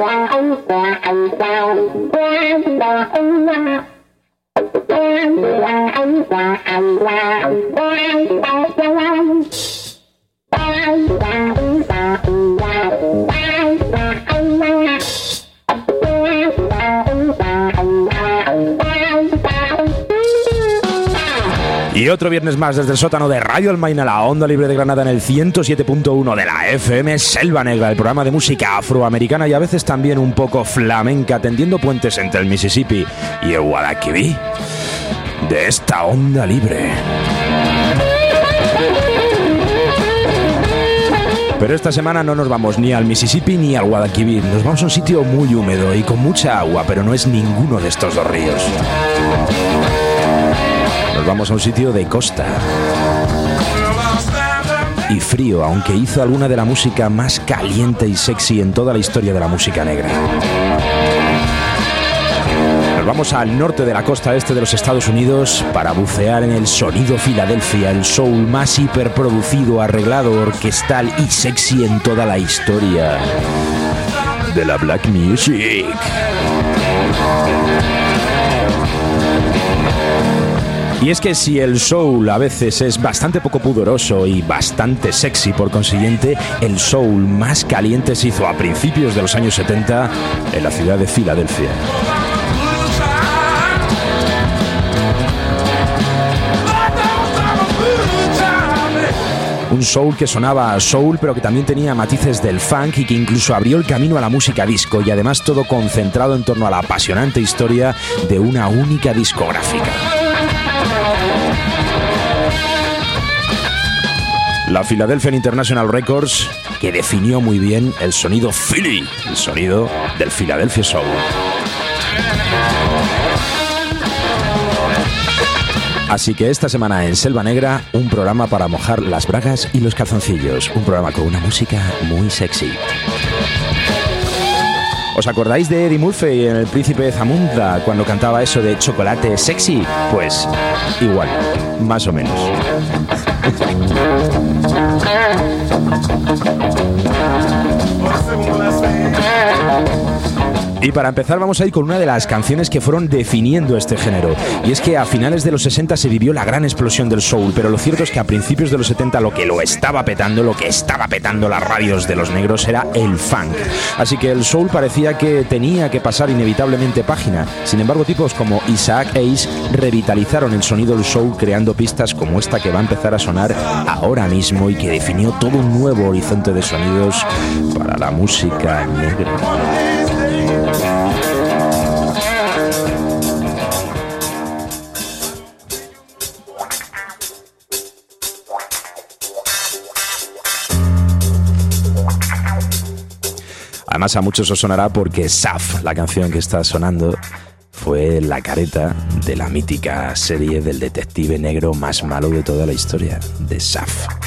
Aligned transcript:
Y 0.00 0.30
otro 22.10 22.30
viernes 22.30 22.56
más 22.56 22.76
desde 22.76 22.92
el 22.92 22.98
sótano 22.98 23.28
de 23.28 23.38
Radio 23.40 23.70
Almaina, 23.70 24.04
la 24.04 24.22
onda 24.22 24.46
libre 24.46 24.66
de 24.66 24.74
Granada 24.74 25.02
en 25.02 25.08
el 25.08 25.20
107.1 25.20 26.34
de 26.34 26.44
la 26.44 26.68
FM 26.70 27.18
Selva 27.18 27.62
Negra, 27.62 27.90
el 27.90 27.96
programa 27.96 28.24
de 28.24 28.30
música 28.30 28.78
afroamericana 28.78 29.46
y 29.46 29.52
a 29.52 29.58
veces 29.58 29.84
también 29.84 30.18
un 30.18 30.32
poco 30.32 30.64
flamenca, 30.64 31.38
tendiendo 31.40 31.78
puentes 31.78 32.18
entre 32.18 32.40
el 32.40 32.46
Mississippi 32.46 33.04
y 33.42 33.52
el 33.52 33.60
Guadalquivir 33.60 34.36
de 35.48 35.68
esta 35.68 36.04
onda 36.04 36.46
libre. 36.46 36.90
Pero 41.60 41.74
esta 41.74 41.92
semana 41.92 42.22
no 42.22 42.34
nos 42.34 42.48
vamos 42.48 42.78
ni 42.78 42.92
al 42.92 43.04
Mississippi 43.04 43.56
ni 43.56 43.76
al 43.76 43.84
Guadalquivir, 43.84 44.42
nos 44.44 44.64
vamos 44.64 44.80
a 44.80 44.84
un 44.84 44.90
sitio 44.90 45.22
muy 45.22 45.54
húmedo 45.54 45.94
y 45.94 46.02
con 46.02 46.18
mucha 46.18 46.58
agua, 46.58 46.84
pero 46.86 47.02
no 47.02 47.14
es 47.14 47.26
ninguno 47.26 47.78
de 47.78 47.88
estos 47.88 48.14
dos 48.14 48.26
ríos. 48.26 48.62
Nos 51.14 51.26
vamos 51.26 51.50
a 51.50 51.54
un 51.54 51.60
sitio 51.60 51.92
de 51.92 52.06
costa. 52.06 52.46
Y 55.10 55.20
frío, 55.20 55.64
aunque 55.64 55.94
hizo 55.94 56.22
alguna 56.22 56.48
de 56.48 56.56
la 56.56 56.64
música 56.64 57.08
más 57.08 57.40
caliente 57.40 58.06
y 58.06 58.16
sexy 58.16 58.60
en 58.60 58.72
toda 58.72 58.92
la 58.92 58.98
historia 58.98 59.32
de 59.32 59.40
la 59.40 59.48
música 59.48 59.84
negra. 59.84 60.08
Nos 62.96 63.06
vamos 63.06 63.32
al 63.32 63.58
norte 63.58 63.84
de 63.84 63.92
la 63.92 64.04
costa 64.04 64.36
este 64.36 64.54
de 64.54 64.60
los 64.60 64.72
Estados 64.72 65.08
Unidos 65.08 65.64
para 65.72 65.92
bucear 65.92 66.44
en 66.44 66.52
el 66.52 66.66
sonido 66.66 67.18
Filadelfia, 67.18 67.90
el 67.90 68.04
soul 68.04 68.46
más 68.46 68.78
hiperproducido, 68.78 69.80
arreglado, 69.80 70.32
orquestal 70.40 71.12
y 71.18 71.28
sexy 71.28 71.84
en 71.84 72.00
toda 72.00 72.24
la 72.24 72.38
historia 72.38 73.18
de 74.54 74.64
la 74.64 74.76
black 74.76 75.06
music. 75.08 75.86
Y 81.02 81.08
es 81.08 81.18
que 81.18 81.34
si 81.34 81.58
el 81.58 81.80
soul 81.80 82.28
a 82.28 82.36
veces 82.36 82.82
es 82.82 83.00
bastante 83.00 83.40
poco 83.40 83.58
pudoroso 83.58 84.26
y 84.26 84.42
bastante 84.42 85.12
sexy, 85.12 85.54
por 85.54 85.70
consiguiente, 85.70 86.36
el 86.60 86.78
soul 86.78 87.26
más 87.26 87.64
caliente 87.64 88.14
se 88.14 88.28
hizo 88.28 88.46
a 88.46 88.52
principios 88.52 89.14
de 89.14 89.22
los 89.22 89.34
años 89.34 89.54
70 89.54 90.10
en 90.52 90.62
la 90.62 90.70
ciudad 90.70 90.98
de 90.98 91.06
Filadelfia. 91.06 91.70
Un 99.70 99.82
soul 99.82 100.14
que 100.14 100.26
sonaba 100.26 100.74
a 100.74 100.80
soul, 100.80 101.16
pero 101.18 101.32
que 101.32 101.40
también 101.40 101.64
tenía 101.64 101.94
matices 101.94 102.42
del 102.42 102.60
funk 102.60 102.98
y 102.98 103.06
que 103.06 103.14
incluso 103.14 103.54
abrió 103.54 103.78
el 103.78 103.86
camino 103.86 104.18
a 104.18 104.20
la 104.20 104.28
música 104.28 104.66
disco 104.66 105.00
y 105.00 105.10
además 105.10 105.42
todo 105.42 105.64
concentrado 105.64 106.34
en 106.34 106.44
torno 106.44 106.66
a 106.66 106.70
la 106.70 106.80
apasionante 106.80 107.40
historia 107.40 107.96
de 108.28 108.38
una 108.38 108.68
única 108.68 109.14
discográfica. 109.14 110.19
La 114.70 114.84
Philadelphia 114.84 115.32
International 115.32 115.90
Records, 115.90 116.48
que 116.80 116.92
definió 116.92 117.40
muy 117.40 117.58
bien 117.58 117.92
el 118.00 118.12
sonido 118.12 118.52
Philly, 118.52 119.04
el 119.28 119.36
sonido 119.36 119.90
del 120.16 120.30
Philadelphia 120.30 120.84
Soul. 120.84 121.04
Así 126.08 126.34
que 126.34 126.50
esta 126.50 126.68
semana 126.68 127.04
en 127.06 127.16
Selva 127.16 127.42
Negra, 127.42 127.82
un 127.92 128.08
programa 128.08 128.46
para 128.46 128.68
mojar 128.68 129.02
las 129.02 129.26
bragas 129.26 129.68
y 129.72 129.80
los 129.80 129.96
calzoncillos. 129.96 130.70
Un 130.74 130.84
programa 130.84 131.10
con 131.10 131.24
una 131.26 131.40
música 131.40 131.82
muy 132.04 132.30
sexy. 132.30 132.72
¿Os 135.16 135.26
acordáis 135.26 135.68
de 135.68 135.86
Eddie 135.86 135.98
Murphy 135.98 136.46
en 136.46 136.56
El 136.56 136.66
Príncipe 136.68 137.10
Zamunda 137.10 137.82
cuando 137.84 138.04
cantaba 138.04 138.40
eso 138.42 138.62
de 138.62 138.78
chocolate 138.78 139.36
sexy? 139.36 139.84
Pues 140.12 140.48
igual, 141.00 141.28
más 141.80 142.06
o 142.06 142.12
menos. 142.12 142.38
Você, 145.10 145.18
vamos 148.36 148.58
lá, 148.58 148.70
Y 150.82 150.92
para 150.92 151.10
empezar 151.10 151.38
vamos 151.38 151.60
a 151.60 151.66
ir 151.66 151.72
con 151.72 151.84
una 151.84 151.98
de 151.98 152.06
las 152.06 152.26
canciones 152.26 152.70
que 152.70 152.80
fueron 152.80 153.08
definiendo 153.08 153.76
este 153.76 153.98
género. 153.98 154.34
Y 154.64 154.72
es 154.72 154.80
que 154.80 154.96
a 154.96 155.04
finales 155.04 155.44
de 155.44 155.50
los 155.50 155.62
60 155.62 155.94
se 155.96 156.08
vivió 156.08 156.32
la 156.32 156.44
gran 156.44 156.64
explosión 156.64 157.10
del 157.10 157.20
soul, 157.20 157.52
pero 157.54 157.68
lo 157.68 157.76
cierto 157.76 158.02
es 158.02 158.10
que 158.10 158.18
a 158.18 158.24
principios 158.24 158.70
de 158.70 158.78
los 158.78 158.86
70 158.86 159.20
lo 159.20 159.34
que 159.34 159.44
lo 159.44 159.60
estaba 159.60 160.04
petando, 160.06 160.42
lo 160.42 160.56
que 160.56 160.68
estaba 160.68 161.06
petando 161.06 161.50
las 161.50 161.62
radios 161.62 162.08
de 162.08 162.16
los 162.16 162.30
negros 162.30 162.66
era 162.66 162.86
el 162.94 163.18
funk. 163.18 163.54
Así 163.98 164.16
que 164.16 164.30
el 164.30 164.42
soul 164.42 164.68
parecía 164.68 165.18
que 165.18 165.44
tenía 165.44 165.90
que 165.90 166.00
pasar 166.00 166.30
inevitablemente 166.30 167.04
página. 167.04 167.46
Sin 167.64 167.80
embargo, 167.80 168.04
tipos 168.04 168.32
como 168.32 168.62
Isaac 168.68 169.08
Ace 169.10 169.48
revitalizaron 169.72 170.54
el 170.54 170.62
sonido 170.62 170.94
del 170.94 171.04
soul 171.04 171.36
creando 171.36 171.74
pistas 171.74 172.14
como 172.14 172.38
esta 172.38 172.58
que 172.58 172.70
va 172.70 172.78
a 172.78 172.82
empezar 172.82 173.14
a 173.14 173.18
sonar 173.18 173.54
ahora 173.86 174.26
mismo 174.28 174.70
y 174.70 174.76
que 174.76 174.88
definió 174.88 175.30
todo 175.32 175.58
un 175.58 175.78
nuevo 175.78 176.08
horizonte 176.08 176.54
de 176.54 176.62
sonidos 176.62 177.26
para 177.76 177.98
la 177.98 178.10
música 178.10 178.86
negra. 178.86 179.89
Además 194.00 194.16
a 194.16 194.22
muchos 194.22 194.50
os 194.50 194.58
sonará 194.58 194.88
porque 194.88 195.28
Saf, 195.28 195.82
la 195.82 195.94
canción 195.94 196.30
que 196.30 196.38
está 196.38 196.64
sonando, 196.64 197.18
fue 197.70 198.22
la 198.22 198.40
careta 198.40 198.96
de 199.26 199.36
la 199.36 199.50
mítica 199.50 200.16
serie 200.16 200.62
del 200.62 200.80
detective 200.80 201.38
negro 201.38 201.74
más 201.74 202.02
malo 202.02 202.30
de 202.30 202.42
toda 202.42 202.64
la 202.64 202.72
historia, 202.72 203.20
de 203.40 203.60
Saf. 203.60 204.19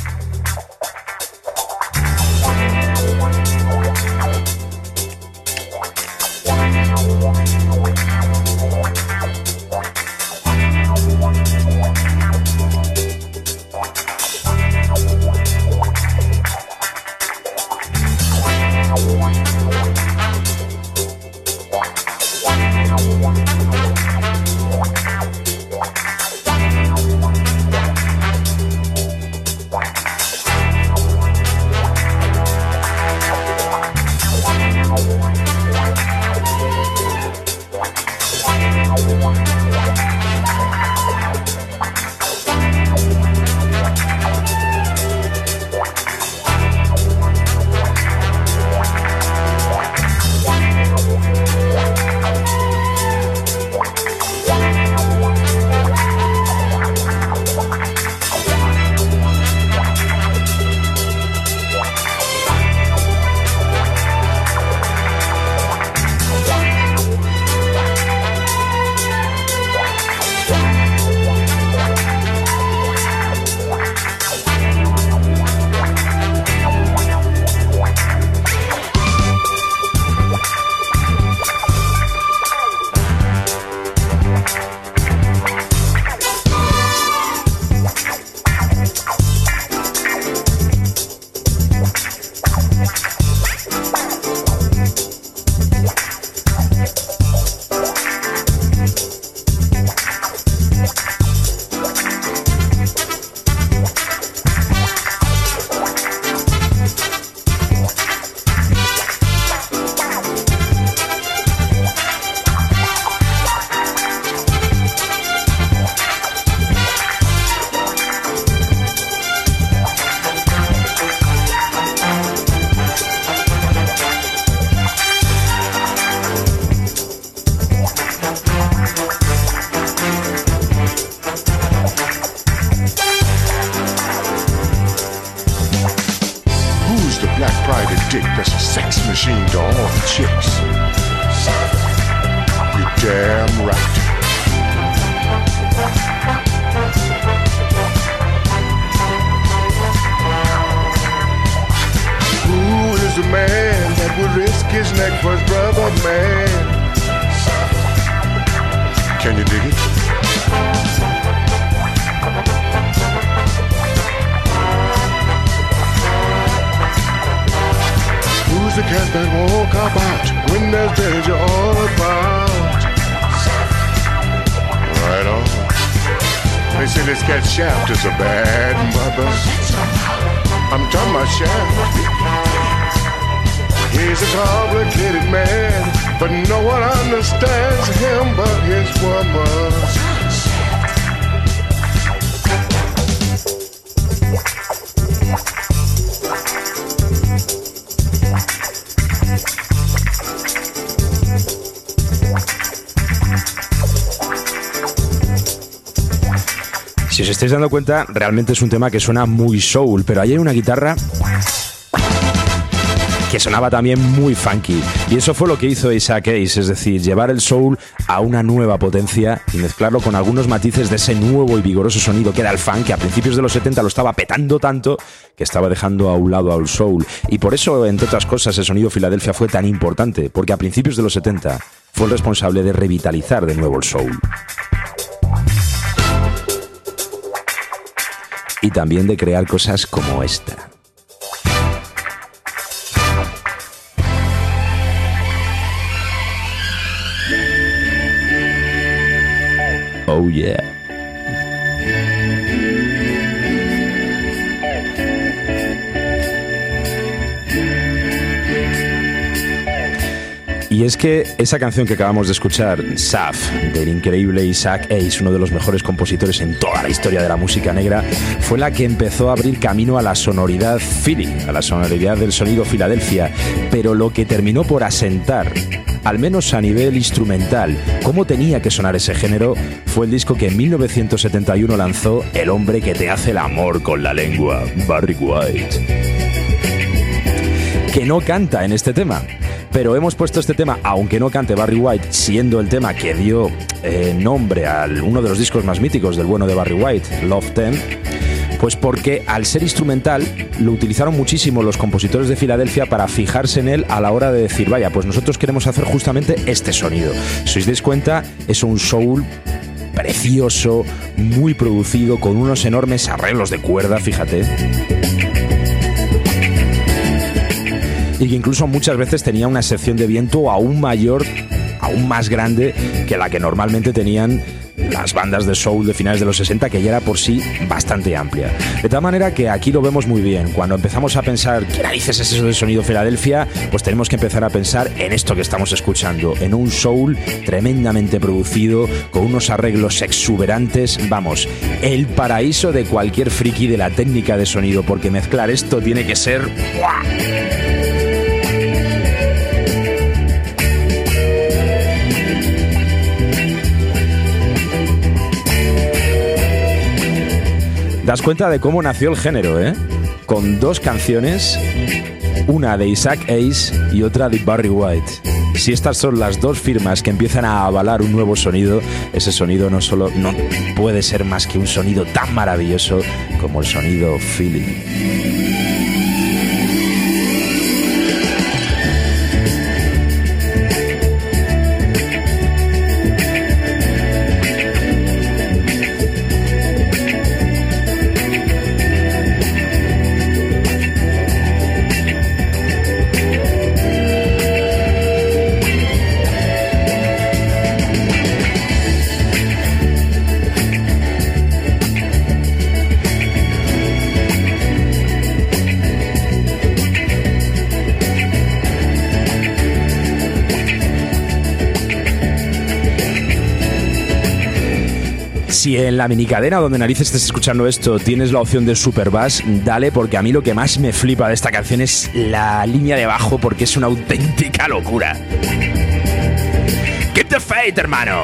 Estáis 207.44 207.60
dando 207.60 207.69
cuenta, 207.69 208.06
realmente 208.07 208.54
es 208.54 208.62
un 208.62 208.69
tema 208.69 208.90
que 208.90 209.01
suena 209.01 209.25
muy 209.25 209.60
soul, 209.60 210.06
pero 210.06 210.22
ahí 210.22 210.31
hay 210.31 210.38
una 210.38 210.54
guitarra 210.54 210.95
que 213.30 213.38
sonaba 213.38 213.69
también 213.69 214.00
muy 214.13 214.34
funky. 214.34 214.81
Y 215.10 215.18
eso 215.18 215.34
fue 215.34 215.50
lo 215.50 215.57
que 215.57 215.66
hizo 215.66 215.92
Isaac 215.92 216.30
Ace, 216.30 216.62
es 216.62 216.68
decir, 216.68 217.01
llevar 217.01 217.30
el 217.30 217.42
soul 217.42 217.78
a 218.07 218.22
una 218.22 218.44
nueva 218.44 218.80
potencia 218.80 219.42
y 219.51 219.57
mezclarlo 219.57 220.00
con 220.00 220.16
algunos 220.16 220.48
matices 220.48 220.90
de 220.90 220.95
ese 220.95 221.16
nuevo 221.16 221.57
y 221.57 221.62
vigoroso 221.62 222.00
sonido 222.00 222.31
que 222.31 222.40
era 222.40 222.51
el 222.51 222.60
funk, 222.60 222.86
que 222.86 222.94
a 222.94 222.98
principios 222.98 223.36
de 223.36 223.42
los 223.42 223.51
70 223.51 223.81
lo 223.81 223.89
estaba 223.89 224.13
petando 224.13 224.57
tanto 224.57 224.96
que 225.36 225.44
estaba 225.44 225.68
dejando 225.68 226.12
a 226.12 226.16
un 226.16 226.31
lado 226.31 226.54
al 226.54 226.69
soul. 226.69 227.06
Y 227.28 227.39
por 227.39 227.54
eso, 227.54 227.86
entre 227.86 228.07
otras 228.07 228.25
cosas, 228.25 228.57
el 228.57 228.63
sonido 228.63 228.89
Filadelfia 228.89 229.34
fue 229.34 229.50
tan 229.50 229.66
importante, 229.66 230.30
porque 230.30 230.54
a 230.54 230.57
principios 230.57 230.96
de 230.96 231.04
los 231.04 231.12
70 231.12 231.60
fue 231.92 232.06
el 232.06 232.12
responsable 232.12 232.63
de 232.63 232.72
revitalizar 232.72 233.46
de 233.46 233.56
nuevo 233.56 233.75
el 233.75 233.84
soul. 233.84 234.18
Y 238.63 238.71
también 238.71 239.07
de 239.07 239.18
crear 239.18 239.45
cosas 239.45 239.86
como 239.86 240.24
esta. 240.24 240.69
Oh 250.07 250.30
yeah. 250.30 250.82
Y 260.74 260.86
es 260.86 260.98
que 260.98 261.28
esa 261.38 261.60
canción 261.60 261.86
que 261.86 261.94
acabamos 261.94 262.25
de 262.25 262.34
escuchar, 262.34 262.98
Saf, 262.98 263.38
del 263.75 263.90
increíble 263.90 264.44
Isaac 264.44 264.86
Ace, 264.86 265.22
uno 265.22 265.31
de 265.31 265.38
los 265.38 265.52
mejores 265.52 265.84
compositores 265.84 266.42
en 266.42 266.58
toda 266.58 266.81
la 266.81 266.90
historia 266.90 267.22
de 267.22 267.30
la 267.30 267.36
música 267.36 267.74
negra, 267.74 268.04
fue 268.40 268.58
la 268.58 268.72
que 268.72 268.84
empezó 268.84 269.30
a 269.30 269.34
abrir 269.34 269.60
camino 269.60 270.00
a 270.00 270.02
la 270.02 270.16
sonoridad 270.16 270.80
Philly, 270.80 271.31
a 271.48 271.52
la 271.52 271.62
sonoridad 271.62 272.18
del 272.18 272.31
sonido 272.31 272.66
Filadelfia, 272.66 273.31
pero 273.70 273.94
lo 273.94 274.12
que 274.12 274.25
terminó 274.25 274.64
por 274.64 274.84
asentar 274.84 275.54
al 276.06 276.18
menos 276.18 276.56
a 276.56 276.62
nivel 276.62 276.98
instrumental, 276.98 277.78
cómo 278.02 278.25
tenía 278.25 278.60
que 278.60 278.72
sonar 278.72 278.96
ese 278.96 279.14
género, 279.14 279.54
fue 279.86 280.08
el 280.08 280.12
disco 280.12 280.34
que 280.34 280.48
en 280.48 280.58
1971 280.58 281.78
lanzó 281.78 282.25
El 282.34 282.50
hombre 282.50 282.81
que 282.81 282.96
te 282.96 283.12
hace 283.12 283.30
el 283.30 283.38
amor 283.38 283.84
con 283.84 284.02
la 284.02 284.16
lengua, 284.16 284.64
Barry 284.88 285.16
White. 285.20 285.86
Que 287.94 288.06
no 288.06 288.22
canta 288.22 288.66
en 288.66 288.74
este 288.74 288.92
tema, 288.92 289.22
pero 289.74 289.96
hemos 289.96 290.14
puesto 290.14 290.40
este 290.40 290.54
tema, 290.54 290.78
aunque 290.84 291.20
no 291.20 291.31
cante 291.31 291.56
Barry 291.56 291.78
White, 291.78 292.08
siendo 292.12 292.60
el 292.60 292.70
tema 292.70 292.94
que 292.94 293.16
dio 293.16 293.50
eh, 293.81 294.16
nombre 294.18 294.68
a 294.68 294.88
uno 295.04 295.22
de 295.22 295.30
los 295.30 295.40
discos 295.40 295.65
más 295.65 295.80
míticos 295.80 296.15
del 296.15 296.27
bueno 296.27 296.46
de 296.46 296.53
Barry 296.53 296.75
White, 296.75 297.25
Love 297.25 297.51
Ten, 297.51 297.82
pues 298.60 298.75
porque 298.75 299.24
al 299.25 299.46
ser 299.46 299.63
instrumental 299.63 300.24
lo 300.60 300.72
utilizaron 300.72 301.18
muchísimo 301.18 301.63
los 301.63 301.77
compositores 301.77 302.30
de 302.30 302.36
Filadelfia 302.36 302.86
para 302.86 303.08
fijarse 303.08 303.62
en 303.62 303.68
él 303.68 303.86
a 303.89 304.00
la 304.00 304.12
hora 304.12 304.32
de 304.32 304.44
decir, 304.44 304.70
vaya, 304.70 304.92
pues 304.92 305.08
nosotros 305.08 305.39
queremos 305.39 305.65
hacer 305.65 305.86
justamente 305.86 306.36
este 306.46 306.72
sonido. 306.72 307.12
Si 307.46 307.60
os 307.60 307.65
dais 307.65 307.82
cuenta, 307.82 308.24
es 308.48 308.63
un 308.63 308.77
soul 308.77 309.25
precioso, 309.96 310.86
muy 311.18 311.56
producido, 311.56 312.20
con 312.20 312.38
unos 312.38 312.63
enormes 312.65 313.10
arreglos 313.10 313.50
de 313.50 313.60
cuerda, 313.60 313.98
fíjate 313.98 315.33
y 318.24 318.30
que 318.30 318.36
incluso 318.36 318.68
muchas 318.68 318.96
veces 318.96 319.22
tenía 319.22 319.50
una 319.50 319.62
sección 319.62 319.98
de 319.98 320.08
viento 320.08 320.50
aún 320.50 320.80
mayor, 320.80 321.25
aún 321.82 322.08
más 322.08 322.30
grande 322.30 322.74
que 323.06 323.18
la 323.18 323.30
que 323.30 323.38
normalmente 323.38 323.92
tenían 323.92 324.42
las 324.77 325.13
bandas 325.13 325.46
de 325.46 325.56
soul 325.56 325.86
de 325.86 325.94
finales 325.94 326.22
de 326.22 326.25
los 326.25 326.38
60, 326.38 326.70
que 326.70 326.82
ya 326.82 326.92
era 326.92 327.01
por 327.01 327.20
sí 327.20 327.42
bastante 327.68 328.15
amplia. 328.15 328.50
De 328.82 328.88
tal 328.88 329.01
manera 329.01 329.34
que 329.34 329.50
aquí 329.50 329.74
lo 329.74 329.82
vemos 329.82 330.08
muy 330.08 330.22
bien. 330.22 330.51
Cuando 330.53 330.75
empezamos 330.75 331.18
a 331.18 331.22
pensar, 331.22 331.65
¿qué 331.68 331.84
narices 331.84 332.20
es 332.20 332.32
eso 332.32 332.46
de 332.46 332.53
sonido 332.53 332.82
Filadelfia? 332.82 333.48
Pues 333.70 333.84
tenemos 333.84 334.08
que 334.08 334.15
empezar 334.15 334.44
a 334.46 334.50
pensar 334.50 334.89
en 334.98 335.12
esto 335.12 335.36
que 335.36 335.42
estamos 335.42 335.74
escuchando, 335.74 336.34
en 336.39 336.53
un 336.53 336.72
soul 336.72 337.18
tremendamente 337.46 338.22
producido, 338.22 338.88
con 339.12 339.25
unos 339.25 339.50
arreglos 339.50 340.01
exuberantes. 340.01 340.98
Vamos, 341.10 341.48
el 341.82 342.08
paraíso 342.08 342.72
de 342.72 342.86
cualquier 342.86 343.32
friki 343.32 343.68
de 343.68 343.77
la 343.77 343.89
técnica 343.89 344.38
de 344.38 344.46
sonido, 344.46 344.84
porque 344.84 345.12
mezclar 345.12 345.50
esto 345.50 345.82
tiene 345.82 346.06
que 346.06 346.15
ser. 346.15 346.50
Das 358.03 358.22
cuenta 358.22 358.50
de 358.50 358.60
cómo 358.60 358.81
nació 358.81 359.10
el 359.10 359.17
género, 359.17 359.60
¿eh? 359.60 359.74
Con 360.25 360.60
dos 360.60 360.79
canciones, 360.79 361.57
una 362.48 362.77
de 362.77 362.88
Isaac 362.88 363.22
Ace 363.24 363.74
y 363.91 364.03
otra 364.03 364.29
de 364.29 364.39
Barry 364.39 364.69
White. 364.69 365.12
Si 365.55 365.72
estas 365.72 365.98
son 365.98 366.19
las 366.19 366.41
dos 366.41 366.60
firmas 366.60 367.03
que 367.03 367.12
empiezan 367.12 367.45
a 367.45 367.65
avalar 367.65 368.01
un 368.01 368.12
nuevo 368.12 368.36
sonido, 368.36 368.81
ese 369.13 369.31
sonido 369.31 369.69
no 369.69 369.81
solo 369.81 370.10
no 370.15 370.33
puede 370.75 371.01
ser 371.03 371.24
más 371.24 371.48
que 371.48 371.60
un 371.60 371.67
sonido 371.67 372.05
tan 372.05 372.33
maravilloso 372.33 373.01
como 373.39 373.62
el 373.62 373.65
sonido 373.67 374.17
Philly. 374.19 375.23
En 415.93 415.97
la 415.97 416.07
minicadena 416.07 416.57
donde 416.57 416.79
narices 416.79 417.07
estés 417.07 417.25
escuchando 417.25 417.67
esto 417.67 418.00
tienes 418.00 418.31
la 418.31 418.39
opción 418.39 418.65
de 418.65 418.75
Super 418.75 419.12
Bass, 419.12 419.43
dale, 419.45 419.91
porque 419.91 420.17
a 420.17 420.23
mí 420.23 420.31
lo 420.31 420.41
que 420.41 420.55
más 420.55 420.79
me 420.79 420.91
flipa 420.91 421.27
de 421.27 421.35
esta 421.35 421.51
canción 421.51 421.81
es 421.81 422.09
la 422.15 422.65
línea 422.65 422.95
de 422.95 423.05
bajo, 423.05 423.38
porque 423.38 423.65
es 423.65 423.77
una 423.77 423.88
auténtica 423.88 424.67
locura. 424.67 425.15
the 427.29 427.39
faith, 427.39 427.77
hermano. 427.77 428.23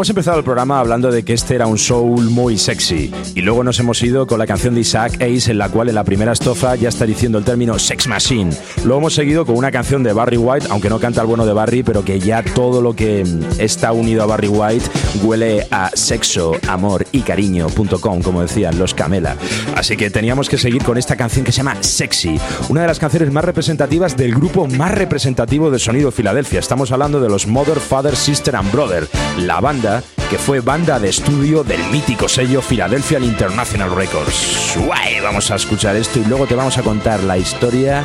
Hemos 0.00 0.08
empezado 0.08 0.38
el 0.38 0.44
programa 0.44 0.80
hablando 0.80 1.10
de 1.10 1.22
que 1.22 1.34
este 1.34 1.56
era 1.56 1.66
un 1.66 1.76
soul 1.76 2.30
muy 2.30 2.56
sexy 2.56 3.12
y 3.34 3.42
luego 3.42 3.62
nos 3.62 3.78
hemos 3.80 4.02
ido 4.02 4.26
con 4.26 4.38
la 4.38 4.46
canción 4.46 4.74
de 4.74 4.80
Isaac 4.80 5.16
Ace 5.16 5.50
en 5.50 5.58
la 5.58 5.68
cual 5.68 5.90
en 5.90 5.94
la 5.94 6.04
primera 6.04 6.32
estrofa 6.32 6.74
ya 6.74 6.88
está 6.88 7.04
diciendo 7.04 7.36
el 7.36 7.44
término 7.44 7.78
sex 7.78 8.06
machine. 8.06 8.50
Luego 8.82 9.00
hemos 9.00 9.12
seguido 9.12 9.44
con 9.44 9.58
una 9.58 9.70
canción 9.70 10.02
de 10.02 10.14
Barry 10.14 10.38
White, 10.38 10.68
aunque 10.70 10.88
no 10.88 10.98
canta 10.98 11.20
el 11.20 11.26
bueno 11.26 11.44
de 11.44 11.52
Barry, 11.52 11.82
pero 11.82 12.02
que 12.02 12.18
ya 12.18 12.42
todo 12.42 12.80
lo 12.80 12.96
que 12.96 13.26
está 13.58 13.92
unido 13.92 14.22
a 14.22 14.26
Barry 14.26 14.48
White 14.48 14.86
huele 15.22 15.66
a 15.70 15.90
sexo, 15.92 16.52
amor 16.66 17.04
y 17.12 17.20
cariño.com, 17.20 18.22
como 18.22 18.40
decían 18.40 18.78
los 18.78 18.94
Camela. 18.94 19.36
Así 19.80 19.96
que 19.96 20.10
teníamos 20.10 20.50
que 20.50 20.58
seguir 20.58 20.84
con 20.84 20.98
esta 20.98 21.16
canción 21.16 21.42
que 21.42 21.52
se 21.52 21.56
llama 21.56 21.82
Sexy, 21.82 22.38
una 22.68 22.82
de 22.82 22.86
las 22.86 22.98
canciones 22.98 23.32
más 23.32 23.42
representativas 23.42 24.14
del 24.14 24.34
grupo 24.34 24.66
más 24.66 24.92
representativo 24.92 25.70
de 25.70 25.78
sonido 25.78 26.12
Filadelfia. 26.12 26.60
Estamos 26.60 26.92
hablando 26.92 27.18
de 27.18 27.30
los 27.30 27.46
Mother, 27.46 27.80
Father, 27.80 28.14
Sister 28.14 28.56
and 28.56 28.70
Brother, 28.70 29.08
la 29.38 29.58
banda 29.58 30.02
que 30.28 30.36
fue 30.36 30.60
banda 30.60 31.00
de 31.00 31.08
estudio 31.08 31.64
del 31.64 31.82
mítico 31.84 32.28
sello 32.28 32.60
Philadelphia 32.60 33.20
International 33.20 33.96
Records. 33.96 34.76
Vamos 35.22 35.50
a 35.50 35.54
escuchar 35.54 35.96
esto 35.96 36.18
y 36.18 36.26
luego 36.26 36.46
te 36.46 36.54
vamos 36.54 36.76
a 36.76 36.82
contar 36.82 37.22
la 37.22 37.38
historia 37.38 38.04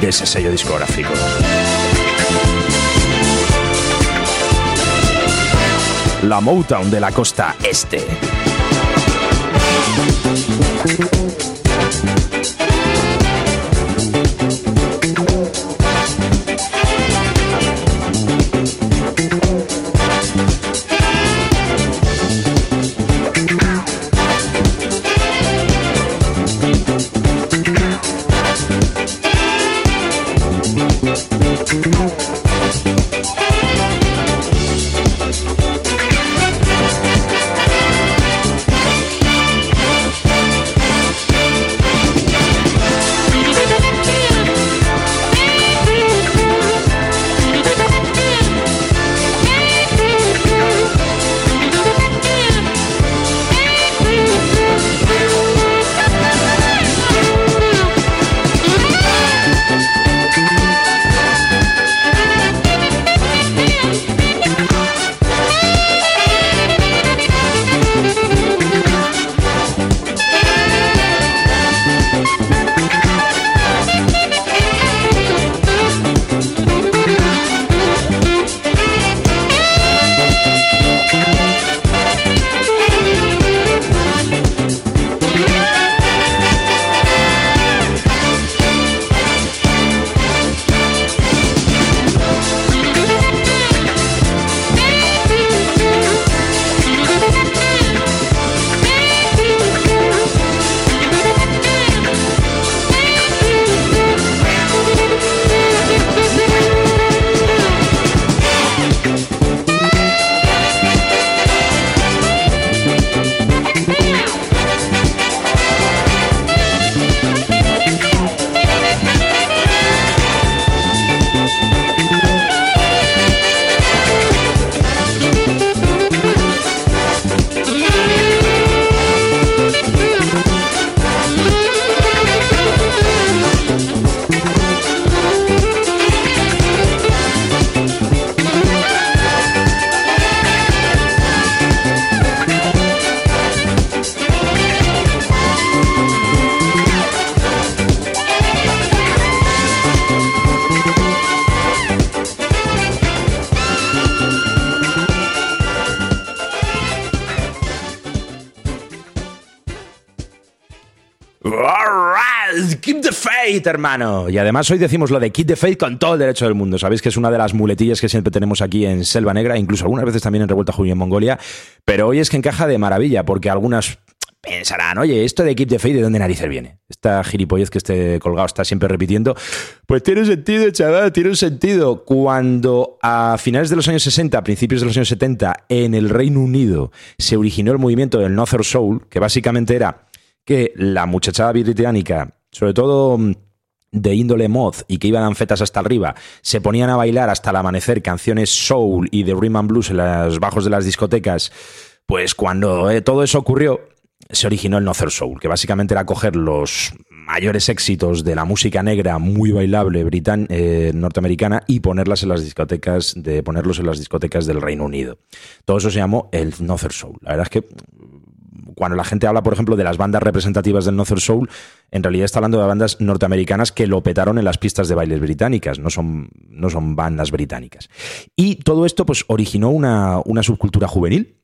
de 0.00 0.08
ese 0.08 0.26
sello 0.26 0.52
discográfico. 0.52 1.10
La 6.22 6.40
Motown 6.40 6.88
de 6.88 7.00
la 7.00 7.10
costa 7.10 7.56
este. 7.68 8.06
Thank 10.86 11.50
you. 11.50 11.55
Hermano. 163.70 164.28
Y 164.28 164.38
además 164.38 164.70
hoy 164.70 164.78
decimos 164.78 165.10
lo 165.10 165.20
de 165.20 165.30
Kid 165.30 165.46
the 165.46 165.56
Faith 165.56 165.78
con 165.78 165.98
todo 165.98 166.14
el 166.14 166.20
derecho 166.20 166.44
del 166.44 166.54
mundo. 166.54 166.78
Sabéis 166.78 167.02
que 167.02 167.08
es 167.08 167.16
una 167.16 167.30
de 167.30 167.38
las 167.38 167.54
muletillas 167.54 168.00
que 168.00 168.08
siempre 168.08 168.30
tenemos 168.30 168.62
aquí 168.62 168.86
en 168.86 169.04
Selva 169.04 169.34
Negra, 169.34 169.58
incluso 169.58 169.84
algunas 169.84 170.04
veces 170.04 170.22
también 170.22 170.42
en 170.42 170.48
Revuelta 170.48 170.72
Junio 170.72 170.92
en 170.92 170.98
Mongolia. 170.98 171.38
Pero 171.84 172.08
hoy 172.08 172.18
es 172.18 172.30
que 172.30 172.36
encaja 172.36 172.66
de 172.66 172.78
maravilla, 172.78 173.24
porque 173.24 173.50
algunas 173.50 173.98
pensarán, 174.40 174.98
oye, 174.98 175.24
esto 175.24 175.42
de 175.42 175.54
Keep 175.54 175.68
the 175.68 175.78
Faith, 175.78 175.96
¿de 175.96 176.02
dónde 176.02 176.18
narices 176.18 176.48
viene? 176.48 176.78
Esta 176.88 177.24
gilipollez 177.24 177.68
que 177.68 177.78
este 177.78 178.20
colgado 178.20 178.46
está 178.46 178.64
siempre 178.64 178.88
repitiendo. 178.88 179.34
Pues 179.86 180.02
tiene 180.02 180.24
sentido, 180.24 180.70
chaval, 180.70 181.12
tiene 181.12 181.30
un 181.30 181.36
sentido. 181.36 182.04
Cuando 182.04 182.98
a 183.02 183.36
finales 183.38 183.70
de 183.70 183.76
los 183.76 183.88
años 183.88 184.02
60, 184.04 184.42
principios 184.44 184.80
de 184.80 184.86
los 184.86 184.96
años 184.96 185.08
70, 185.08 185.64
en 185.68 185.94
el 185.94 186.08
Reino 186.08 186.40
Unido 186.40 186.92
se 187.18 187.36
originó 187.36 187.72
el 187.72 187.78
movimiento 187.78 188.18
del 188.18 188.34
Northern 188.34 188.64
Soul, 188.64 189.06
que 189.08 189.18
básicamente 189.18 189.74
era 189.74 190.06
que 190.44 190.72
la 190.76 191.06
muchachada 191.06 191.50
británica, 191.52 192.30
sobre 192.52 192.72
todo 192.72 193.18
de 193.96 194.14
índole 194.14 194.48
mod 194.48 194.76
y 194.88 194.98
que 194.98 195.08
iban 195.08 195.24
anfetas 195.24 195.62
hasta 195.62 195.80
arriba 195.80 196.14
se 196.42 196.60
ponían 196.60 196.90
a 196.90 196.96
bailar 196.96 197.30
hasta 197.30 197.50
el 197.50 197.56
amanecer 197.56 198.02
canciones 198.02 198.50
soul 198.50 199.08
y 199.10 199.22
de 199.22 199.34
rhythm 199.34 199.56
and 199.56 199.68
blues 199.68 199.90
en 199.90 199.96
los 199.96 200.38
bajos 200.38 200.64
de 200.64 200.70
las 200.70 200.84
discotecas, 200.84 201.52
pues 202.06 202.34
cuando 202.34 202.90
eh, 202.90 203.00
todo 203.00 203.22
eso 203.22 203.38
ocurrió, 203.38 203.80
se 204.30 204.46
originó 204.46 204.78
el 204.78 204.84
Nother 204.84 205.10
Soul, 205.10 205.40
que 205.40 205.48
básicamente 205.48 205.94
era 205.94 206.04
coger 206.04 206.36
los 206.36 206.92
mayores 207.10 207.68
éxitos 207.68 208.24
de 208.24 208.34
la 208.34 208.44
música 208.44 208.82
negra 208.82 209.18
muy 209.18 209.50
bailable 209.50 210.04
britan 210.04 210.46
eh, 210.48 210.92
norteamericana 210.94 211.62
y 211.66 211.80
ponerlas 211.80 212.22
en 212.22 212.28
las 212.28 212.44
discotecas 212.44 213.14
de 213.16 213.42
ponerlos 213.42 213.78
en 213.78 213.86
las 213.86 213.98
discotecas 213.98 214.46
del 214.46 214.60
Reino 214.60 214.84
Unido. 214.84 215.18
Todo 215.64 215.78
eso 215.78 215.90
se 215.90 215.98
llamó 215.98 216.28
el 216.32 216.54
Nother 216.60 216.92
Soul. 216.92 217.16
La 217.22 217.30
verdad 217.30 217.48
es 217.50 217.50
que 217.50 217.68
cuando 218.76 218.94
la 218.96 219.04
gente 219.04 219.26
habla, 219.26 219.42
por 219.42 219.54
ejemplo, 219.54 219.74
de 219.74 219.82
las 219.82 219.96
bandas 219.96 220.22
representativas 220.22 220.84
del 220.84 220.94
Nother 220.96 221.18
Soul, 221.18 221.48
en 221.90 222.02
realidad 222.02 222.26
está 222.26 222.38
hablando 222.38 222.60
de 222.60 222.66
bandas 222.66 223.00
norteamericanas 223.00 223.72
que 223.72 223.86
lo 223.86 224.02
petaron 224.02 224.38
en 224.38 224.44
las 224.44 224.58
pistas 224.58 224.88
de 224.88 224.94
bailes 224.94 225.18
británicas, 225.18 225.78
no 225.78 225.90
son, 225.90 226.28
no 226.48 226.70
son 226.70 226.94
bandas 226.94 227.30
británicas. 227.30 227.88
Y 228.36 228.56
todo 228.56 228.86
esto 228.86 229.06
pues 229.06 229.24
originó 229.28 229.70
una, 229.70 230.20
una 230.24 230.42
subcultura 230.42 230.86
juvenil 230.86 231.40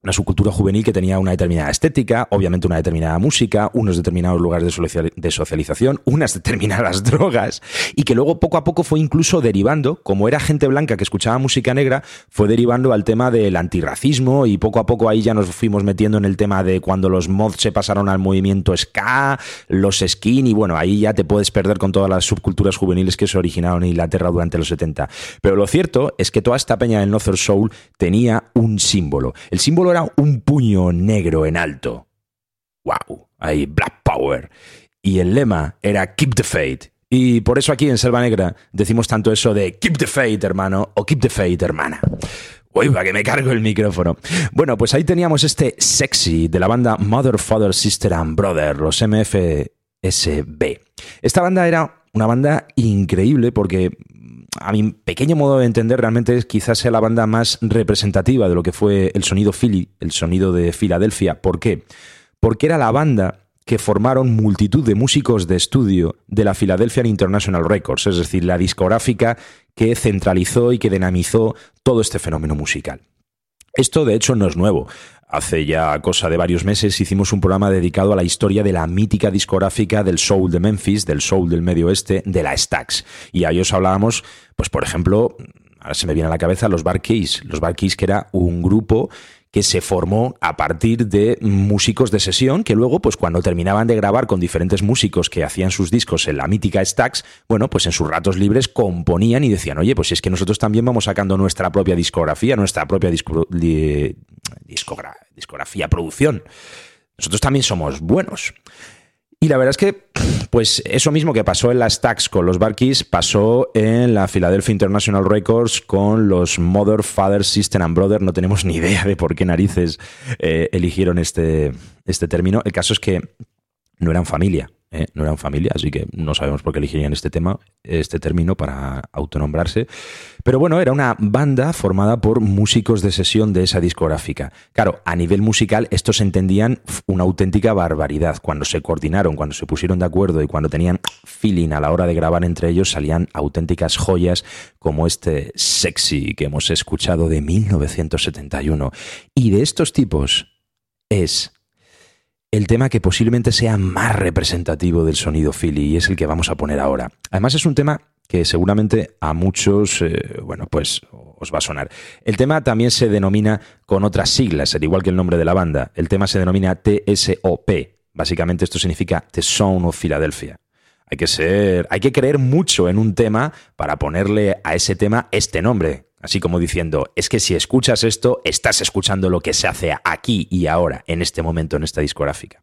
una 0.00 0.12
subcultura 0.12 0.52
juvenil 0.52 0.84
que 0.84 0.92
tenía 0.92 1.18
una 1.18 1.32
determinada 1.32 1.70
estética, 1.70 2.28
obviamente 2.30 2.68
una 2.68 2.76
determinada 2.76 3.18
música, 3.18 3.68
unos 3.74 3.96
determinados 3.96 4.40
lugares 4.40 4.78
de 5.16 5.30
socialización, 5.32 6.00
unas 6.04 6.34
determinadas 6.34 7.02
drogas, 7.02 7.62
y 7.96 8.04
que 8.04 8.14
luego 8.14 8.38
poco 8.38 8.58
a 8.58 8.64
poco 8.64 8.84
fue 8.84 9.00
incluso 9.00 9.40
derivando, 9.40 9.96
como 9.96 10.28
era 10.28 10.38
gente 10.38 10.68
blanca 10.68 10.96
que 10.96 11.02
escuchaba 11.02 11.38
música 11.38 11.74
negra, 11.74 12.04
fue 12.28 12.46
derivando 12.46 12.92
al 12.92 13.02
tema 13.02 13.32
del 13.32 13.56
antirracismo 13.56 14.46
y 14.46 14.56
poco 14.56 14.78
a 14.78 14.86
poco 14.86 15.08
ahí 15.08 15.20
ya 15.20 15.34
nos 15.34 15.46
fuimos 15.48 15.82
metiendo 15.82 16.16
en 16.16 16.24
el 16.24 16.36
tema 16.36 16.62
de 16.62 16.80
cuando 16.80 17.08
los 17.08 17.28
mods 17.28 17.60
se 17.60 17.72
pasaron 17.72 18.08
al 18.08 18.20
movimiento 18.20 18.76
ska, 18.76 19.40
los 19.66 20.04
skin, 20.06 20.46
y 20.46 20.54
bueno, 20.54 20.76
ahí 20.76 21.00
ya 21.00 21.12
te 21.12 21.24
puedes 21.24 21.50
perder 21.50 21.78
con 21.78 21.90
todas 21.90 22.08
las 22.08 22.24
subculturas 22.24 22.76
juveniles 22.76 23.16
que 23.16 23.26
se 23.26 23.36
originaron 23.36 23.82
en 23.82 23.90
Inglaterra 23.90 24.30
durante 24.30 24.58
los 24.58 24.68
70. 24.68 25.08
Pero 25.42 25.56
lo 25.56 25.66
cierto 25.66 26.14
es 26.18 26.30
que 26.30 26.40
toda 26.40 26.56
esta 26.56 26.78
peña 26.78 27.00
del 27.00 27.10
Northern 27.10 27.36
Soul 27.36 27.72
tenía 27.96 28.44
un 28.54 28.78
símbolo. 28.78 29.34
El 29.50 29.58
símbolo 29.58 29.87
era 29.90 30.06
un 30.16 30.40
puño 30.40 30.92
negro 30.92 31.46
en 31.46 31.56
alto. 31.56 32.06
¡Wow! 32.84 33.28
Ahí, 33.38 33.66
Black 33.66 34.02
Power. 34.02 34.50
Y 35.02 35.20
el 35.20 35.34
lema 35.34 35.76
era 35.82 36.14
Keep 36.14 36.34
the 36.34 36.42
Faith. 36.42 36.86
Y 37.10 37.40
por 37.40 37.58
eso 37.58 37.72
aquí 37.72 37.88
en 37.88 37.96
Selva 37.96 38.20
Negra 38.20 38.54
decimos 38.72 39.08
tanto 39.08 39.32
eso 39.32 39.54
de 39.54 39.78
Keep 39.78 39.98
the 39.98 40.06
Faith, 40.06 40.44
hermano, 40.44 40.90
o 40.94 41.06
Keep 41.06 41.20
the 41.20 41.30
Faith, 41.30 41.62
hermana. 41.62 42.00
Uy, 42.72 42.90
para 42.90 43.04
que 43.04 43.12
me 43.12 43.22
cargo 43.22 43.50
el 43.50 43.60
micrófono. 43.60 44.16
Bueno, 44.52 44.76
pues 44.76 44.92
ahí 44.94 45.04
teníamos 45.04 45.42
este 45.42 45.74
sexy 45.78 46.48
de 46.48 46.60
la 46.60 46.68
banda 46.68 46.96
Mother, 46.98 47.38
Father, 47.38 47.72
Sister 47.74 48.12
and 48.12 48.36
Brother, 48.36 48.76
los 48.76 49.02
MFSB. 49.02 50.78
Esta 51.22 51.40
banda 51.40 51.66
era 51.66 52.04
una 52.12 52.26
banda 52.26 52.66
increíble 52.76 53.52
porque 53.52 53.96
a 54.60 54.72
mi 54.72 54.92
pequeño 54.92 55.36
modo 55.36 55.58
de 55.58 55.66
entender, 55.66 56.00
realmente 56.00 56.42
quizás 56.44 56.78
sea 56.78 56.90
la 56.90 57.00
banda 57.00 57.26
más 57.26 57.58
representativa 57.60 58.48
de 58.48 58.54
lo 58.54 58.62
que 58.62 58.72
fue 58.72 59.10
el 59.14 59.24
sonido 59.24 59.52
Philly, 59.52 59.90
el 60.00 60.10
sonido 60.12 60.52
de 60.52 60.72
Filadelfia. 60.72 61.40
¿Por 61.40 61.60
qué? 61.60 61.84
Porque 62.40 62.66
era 62.66 62.78
la 62.78 62.90
banda 62.90 63.40
que 63.64 63.78
formaron 63.78 64.34
multitud 64.34 64.82
de 64.82 64.94
músicos 64.94 65.46
de 65.46 65.56
estudio 65.56 66.16
de 66.26 66.44
la 66.44 66.54
Philadelphia 66.54 67.06
International 67.06 67.68
Records, 67.68 68.06
es 68.06 68.16
decir, 68.16 68.44
la 68.44 68.56
discográfica 68.56 69.36
que 69.74 69.94
centralizó 69.94 70.72
y 70.72 70.78
que 70.78 70.88
dinamizó 70.88 71.54
todo 71.82 72.00
este 72.00 72.18
fenómeno 72.18 72.54
musical. 72.54 73.02
Esto, 73.74 74.06
de 74.06 74.14
hecho, 74.14 74.34
no 74.34 74.46
es 74.48 74.56
nuevo. 74.56 74.88
Hace 75.30 75.66
ya 75.66 76.00
cosa 76.00 76.30
de 76.30 76.38
varios 76.38 76.64
meses 76.64 76.98
hicimos 77.02 77.34
un 77.34 77.42
programa 77.42 77.70
dedicado 77.70 78.14
a 78.14 78.16
la 78.16 78.22
historia 78.22 78.62
de 78.62 78.72
la 78.72 78.86
mítica 78.86 79.30
discográfica 79.30 80.02
del 80.02 80.18
soul 80.18 80.50
de 80.50 80.58
Memphis, 80.58 81.04
del 81.04 81.20
soul 81.20 81.50
del 81.50 81.60
medio 81.60 81.88
oeste, 81.88 82.22
de 82.24 82.42
la 82.42 82.56
Stax. 82.56 83.04
Y 83.30 83.44
ahí 83.44 83.60
os 83.60 83.74
hablábamos, 83.74 84.24
pues 84.56 84.70
por 84.70 84.84
ejemplo, 84.84 85.36
ahora 85.80 85.92
se 85.92 86.06
me 86.06 86.14
viene 86.14 86.28
a 86.28 86.30
la 86.30 86.38
cabeza 86.38 86.70
los 86.70 86.82
Bar 86.82 87.02
Keys. 87.02 87.44
Los 87.44 87.60
Bar 87.60 87.76
Keys 87.76 87.94
que 87.94 88.06
era 88.06 88.28
un 88.32 88.62
grupo 88.62 89.10
que 89.50 89.62
se 89.62 89.80
formó 89.80 90.34
a 90.40 90.56
partir 90.56 91.06
de 91.06 91.38
músicos 91.40 92.10
de 92.10 92.18
sesión 92.20 92.64
que 92.64 92.74
luego, 92.74 93.00
pues 93.00 93.16
cuando 93.16 93.40
terminaban 93.42 93.86
de 93.86 93.96
grabar 93.96 94.26
con 94.26 94.40
diferentes 94.40 94.82
músicos 94.82 95.30
que 95.30 95.44
hacían 95.44 95.70
sus 95.70 95.90
discos 95.90 96.28
en 96.28 96.36
la 96.36 96.46
mítica 96.46 96.84
Stax, 96.84 97.24
bueno, 97.48 97.70
pues 97.70 97.86
en 97.86 97.92
sus 97.92 98.06
ratos 98.08 98.36
libres 98.36 98.68
componían 98.68 99.44
y 99.44 99.48
decían, 99.48 99.78
oye, 99.78 99.94
pues 99.94 100.12
es 100.12 100.20
que 100.20 100.28
nosotros 100.30 100.58
también 100.58 100.84
vamos 100.84 101.04
sacando 101.04 101.38
nuestra 101.38 101.72
propia 101.72 101.96
discografía, 101.96 102.56
nuestra 102.56 102.86
propia 102.86 103.10
discografía, 103.10 105.88
producción. 105.88 106.42
Nosotros 107.16 107.40
también 107.40 107.62
somos 107.62 108.00
buenos. 108.00 108.52
Y 109.40 109.48
la 109.48 109.56
verdad 109.56 109.70
es 109.70 109.76
que, 109.76 110.08
pues 110.50 110.82
eso 110.86 111.10
mismo 111.12 111.32
que 111.32 111.44
pasó 111.44 111.70
en 111.70 111.78
las 111.78 112.00
Tax 112.00 112.28
con 112.28 112.46
los 112.46 112.58
Barkeys, 112.58 113.04
pasó 113.04 113.70
en 113.74 114.14
la 114.14 114.28
Philadelphia 114.28 114.72
International 114.72 115.28
Records 115.28 115.80
con 115.80 116.28
los 116.28 116.58
Mother, 116.58 117.02
Father, 117.02 117.44
Sister 117.44 117.82
and 117.82 117.94
Brother. 117.94 118.22
No 118.22 118.32
tenemos 118.32 118.64
ni 118.64 118.76
idea 118.76 119.04
de 119.04 119.16
por 119.16 119.34
qué 119.34 119.44
narices 119.44 119.98
eh, 120.38 120.68
eligieron 120.72 121.18
este, 121.18 121.72
este 122.04 122.28
término. 122.28 122.62
El 122.64 122.72
caso 122.72 122.92
es 122.92 123.00
que 123.00 123.20
no 123.98 124.10
eran 124.10 124.26
familia. 124.26 124.70
¿Eh? 124.90 125.06
no 125.14 125.22
eran 125.22 125.38
familia, 125.38 125.72
así 125.74 125.90
que 125.90 126.06
no 126.12 126.34
sabemos 126.34 126.62
por 126.62 126.72
qué 126.72 126.78
elegirían 126.78 127.12
este 127.12 127.30
tema, 127.30 127.58
este 127.82 128.18
término 128.18 128.56
para 128.56 129.02
autonombrarse. 129.12 129.86
Pero 130.44 130.58
bueno, 130.58 130.80
era 130.80 130.92
una 130.92 131.16
banda 131.18 131.72
formada 131.72 132.20
por 132.20 132.40
músicos 132.40 133.02
de 133.02 133.12
sesión 133.12 133.52
de 133.52 133.64
esa 133.64 133.80
discográfica. 133.80 134.52
Claro, 134.72 135.00
a 135.04 135.16
nivel 135.16 135.42
musical 135.42 135.88
estos 135.90 136.20
entendían 136.20 136.80
una 137.06 137.24
auténtica 137.24 137.72
barbaridad. 137.72 138.38
Cuando 138.40 138.64
se 138.64 138.80
coordinaron, 138.80 139.36
cuando 139.36 139.54
se 139.54 139.66
pusieron 139.66 139.98
de 139.98 140.06
acuerdo 140.06 140.42
y 140.42 140.46
cuando 140.46 140.68
tenían 140.68 141.00
feeling 141.24 141.70
a 141.72 141.80
la 141.80 141.92
hora 141.92 142.06
de 142.06 142.14
grabar 142.14 142.44
entre 142.44 142.70
ellos, 142.70 142.90
salían 142.90 143.28
auténticas 143.32 143.96
joyas 143.96 144.44
como 144.78 145.06
este 145.06 145.52
Sexy 145.54 146.34
que 146.34 146.46
hemos 146.46 146.70
escuchado 146.70 147.28
de 147.28 147.40
1971. 147.40 148.90
Y 149.34 149.50
de 149.50 149.62
estos 149.62 149.92
tipos 149.92 150.46
es 151.10 151.52
el 152.50 152.66
tema 152.66 152.88
que 152.88 153.00
posiblemente 153.00 153.52
sea 153.52 153.76
más 153.76 154.16
representativo 154.16 155.04
del 155.04 155.16
sonido 155.16 155.52
Philly 155.52 155.86
y 155.86 155.96
es 155.96 156.08
el 156.08 156.16
que 156.16 156.26
vamos 156.26 156.48
a 156.48 156.56
poner 156.56 156.80
ahora. 156.80 157.10
Además 157.30 157.54
es 157.54 157.66
un 157.66 157.74
tema 157.74 158.00
que 158.26 158.44
seguramente 158.44 159.16
a 159.20 159.32
muchos, 159.32 160.02
eh, 160.02 160.40
bueno, 160.42 160.66
pues 160.70 161.00
os 161.10 161.52
va 161.52 161.58
a 161.58 161.62
sonar. 161.62 161.88
El 162.24 162.36
tema 162.36 162.62
también 162.62 162.90
se 162.90 163.08
denomina 163.08 163.60
con 163.86 164.04
otras 164.04 164.30
siglas, 164.30 164.74
al 164.74 164.84
igual 164.84 165.02
que 165.02 165.10
el 165.10 165.16
nombre 165.16 165.38
de 165.38 165.44
la 165.44 165.54
banda. 165.54 165.92
El 165.94 166.08
tema 166.08 166.26
se 166.26 166.38
denomina 166.38 166.76
TSOP. 166.76 167.70
Básicamente 168.12 168.64
esto 168.64 168.78
significa 168.78 169.24
The 169.30 169.42
Sound 169.42 169.86
of 169.86 169.98
Philadelphia. 169.98 170.56
Hay 171.10 171.16
que 171.16 171.26
ser, 171.26 171.86
hay 171.90 172.00
que 172.00 172.12
creer 172.12 172.38
mucho 172.38 172.88
en 172.88 172.98
un 172.98 173.14
tema 173.14 173.52
para 173.76 173.98
ponerle 173.98 174.56
a 174.62 174.74
ese 174.74 174.94
tema 174.94 175.28
este 175.30 175.62
nombre, 175.62 176.07
Así 176.20 176.40
como 176.40 176.58
diciendo, 176.58 177.12
es 177.14 177.28
que 177.28 177.38
si 177.38 177.54
escuchas 177.54 178.02
esto, 178.02 178.40
estás 178.44 178.80
escuchando 178.80 179.30
lo 179.30 179.40
que 179.40 179.52
se 179.54 179.68
hace 179.68 179.94
aquí 180.02 180.48
y 180.50 180.66
ahora, 180.66 181.04
en 181.06 181.22
este 181.22 181.42
momento, 181.42 181.76
en 181.76 181.84
esta 181.84 182.00
discográfica. 182.00 182.60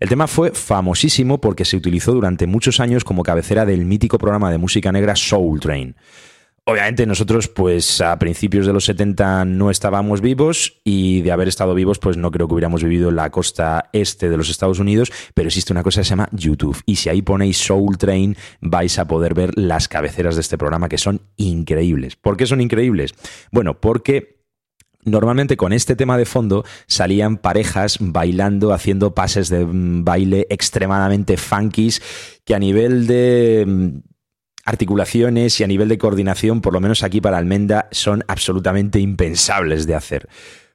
El 0.00 0.08
tema 0.08 0.26
fue 0.26 0.50
famosísimo 0.52 1.40
porque 1.40 1.64
se 1.64 1.76
utilizó 1.76 2.12
durante 2.12 2.46
muchos 2.46 2.80
años 2.80 3.04
como 3.04 3.22
cabecera 3.22 3.64
del 3.64 3.84
mítico 3.84 4.18
programa 4.18 4.50
de 4.50 4.58
música 4.58 4.90
negra 4.90 5.14
Soul 5.14 5.60
Train. 5.60 5.94
Obviamente 6.68 7.06
nosotros 7.06 7.46
pues 7.46 8.00
a 8.00 8.18
principios 8.18 8.66
de 8.66 8.72
los 8.72 8.86
70 8.86 9.44
no 9.44 9.70
estábamos 9.70 10.20
vivos 10.20 10.80
y 10.82 11.22
de 11.22 11.30
haber 11.30 11.46
estado 11.46 11.74
vivos 11.74 12.00
pues 12.00 12.16
no 12.16 12.32
creo 12.32 12.48
que 12.48 12.54
hubiéramos 12.54 12.82
vivido 12.82 13.10
en 13.10 13.14
la 13.14 13.30
costa 13.30 13.88
este 13.92 14.28
de 14.28 14.36
los 14.36 14.50
Estados 14.50 14.80
Unidos, 14.80 15.12
pero 15.32 15.46
existe 15.46 15.72
una 15.72 15.84
cosa 15.84 16.00
que 16.00 16.06
se 16.06 16.10
llama 16.10 16.28
YouTube 16.32 16.82
y 16.84 16.96
si 16.96 17.08
ahí 17.08 17.22
ponéis 17.22 17.58
Soul 17.58 17.98
Train 17.98 18.36
vais 18.60 18.98
a 18.98 19.06
poder 19.06 19.34
ver 19.34 19.56
las 19.56 19.86
cabeceras 19.86 20.34
de 20.34 20.40
este 20.40 20.58
programa 20.58 20.88
que 20.88 20.98
son 20.98 21.20
increíbles. 21.36 22.16
¿Por 22.16 22.36
qué 22.36 22.46
son 22.46 22.60
increíbles? 22.60 23.14
Bueno, 23.52 23.80
porque 23.80 24.34
Normalmente 25.04 25.56
con 25.56 25.72
este 25.72 25.94
tema 25.94 26.18
de 26.18 26.24
fondo 26.24 26.64
salían 26.88 27.36
parejas 27.36 27.98
bailando, 28.00 28.72
haciendo 28.72 29.14
pases 29.14 29.48
de 29.48 29.64
mm, 29.64 30.02
baile 30.02 30.48
extremadamente 30.50 31.36
funkies 31.36 32.02
que 32.44 32.56
a 32.56 32.58
nivel 32.58 33.06
de 33.06 33.64
mm, 33.68 33.98
articulaciones 34.66 35.58
y 35.60 35.64
a 35.64 35.66
nivel 35.66 35.88
de 35.88 35.96
coordinación, 35.96 36.60
por 36.60 36.72
lo 36.74 36.80
menos 36.80 37.02
aquí 37.02 37.20
para 37.20 37.38
Almenda, 37.38 37.88
son 37.92 38.22
absolutamente 38.28 39.00
impensables 39.00 39.86
de 39.86 39.94
hacer. 39.94 40.28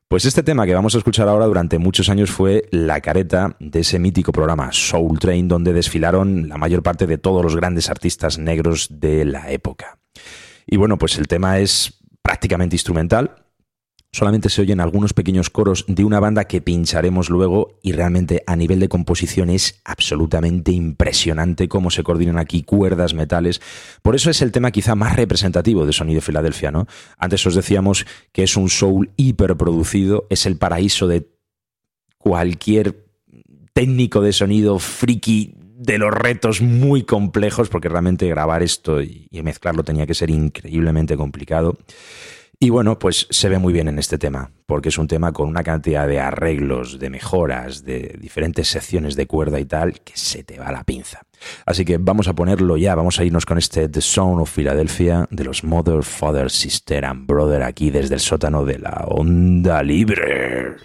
Pues 0.07 0.25
este 0.25 0.43
tema 0.43 0.65
que 0.65 0.73
vamos 0.73 0.95
a 0.95 0.97
escuchar 0.97 1.29
ahora 1.29 1.45
durante 1.45 1.77
muchos 1.77 2.09
años 2.09 2.31
fue 2.31 2.67
la 2.71 2.99
careta 2.99 3.55
de 3.59 3.79
ese 3.79 3.97
mítico 3.99 4.33
programa 4.33 4.69
Soul 4.73 5.19
Train, 5.19 5.47
donde 5.47 5.71
desfilaron 5.71 6.49
la 6.49 6.57
mayor 6.57 6.83
parte 6.83 7.07
de 7.07 7.17
todos 7.17 7.43
los 7.43 7.55
grandes 7.55 7.89
artistas 7.89 8.37
negros 8.37 8.87
de 8.99 9.23
la 9.23 9.51
época. 9.51 9.99
Y 10.65 10.77
bueno, 10.77 10.97
pues 10.97 11.17
el 11.17 11.27
tema 11.27 11.59
es 11.59 12.01
prácticamente 12.21 12.75
instrumental, 12.75 13.40
solamente 14.11 14.49
se 14.49 14.61
oyen 14.61 14.81
algunos 14.81 15.13
pequeños 15.13 15.49
coros 15.49 15.85
de 15.87 16.03
una 16.03 16.19
banda 16.19 16.45
que 16.45 16.61
pincharemos 16.61 17.29
luego 17.29 17.79
y 17.81 17.93
realmente 17.93 18.43
a 18.45 18.55
nivel 18.55 18.79
de 18.79 18.89
composición 18.89 19.49
es 19.49 19.79
absolutamente 19.85 20.71
impresionante 20.71 21.69
cómo 21.69 21.91
se 21.91 22.03
coordinan 22.03 22.37
aquí 22.37 22.63
cuerdas, 22.63 23.13
metales. 23.13 23.61
Por 24.01 24.15
eso 24.15 24.29
es 24.29 24.41
el 24.41 24.51
tema 24.51 24.71
quizá 24.71 24.95
más 24.95 25.15
representativo 25.15 25.85
de 25.85 25.93
Sonido 25.93 26.21
Filadelfia, 26.21 26.71
¿no? 26.71 26.87
Antes 27.17 27.45
os 27.45 27.55
decíamos 27.55 28.05
que 28.31 28.43
es 28.43 28.57
un 28.57 28.69
soul 28.69 29.11
hiperproducido, 29.15 30.27
es 30.29 30.45
el 30.45 30.57
paraíso 30.57 31.07
de 31.07 31.29
cualquier 32.17 33.05
técnico 33.73 34.21
de 34.21 34.33
sonido 34.33 34.79
friki 34.79 35.55
de 35.81 35.97
los 35.97 36.13
retos 36.13 36.61
muy 36.61 37.03
complejos, 37.03 37.69
porque 37.69 37.89
realmente 37.89 38.27
grabar 38.27 38.61
esto 38.61 39.01
y, 39.01 39.27
mezclarlo 39.43 39.83
tenía 39.83 40.05
que 40.05 40.13
ser 40.13 40.29
increíblemente 40.29 41.17
complicado. 41.17 41.77
Y 42.63 42.69
bueno, 42.69 42.99
pues 42.99 43.25
se 43.31 43.49
ve 43.49 43.57
muy 43.57 43.73
bien 43.73 43.87
en 43.87 43.97
este 43.97 44.19
tema, 44.19 44.51
porque 44.67 44.89
es 44.89 44.99
un 44.99 45.07
tema 45.07 45.31
con 45.31 45.49
una 45.49 45.63
cantidad 45.63 46.07
de 46.07 46.19
arreglos, 46.19 46.99
de 46.99 47.09
mejoras, 47.09 47.83
de 47.83 48.15
diferentes 48.21 48.67
secciones 48.67 49.15
de 49.15 49.25
cuerda 49.25 49.59
y 49.59 49.65
tal, 49.65 49.99
que 50.01 50.15
se 50.15 50.43
te 50.43 50.59
va 50.59 50.71
la 50.71 50.83
pinza. 50.83 51.23
Así 51.65 51.83
que 51.85 51.97
vamos 51.97 52.27
a 52.27 52.33
ponerlo 52.33 52.77
ya, 52.77 52.93
vamos 52.93 53.19
a 53.19 53.23
irnos 53.23 53.47
con 53.47 53.57
este 53.57 53.89
The 53.89 54.01
Sound 54.01 54.41
of 54.41 54.55
Philadelphia 54.55 55.27
de 55.31 55.43
los 55.43 55.63
Mother, 55.63 56.03
Father, 56.03 56.51
Sister 56.51 57.03
and 57.03 57.25
Brother 57.25 57.63
aquí 57.63 57.89
desde 57.89 58.13
el 58.13 58.21
sótano 58.21 58.63
de 58.63 58.77
la 58.77 59.05
Onda 59.07 59.81
Libre. 59.81 60.75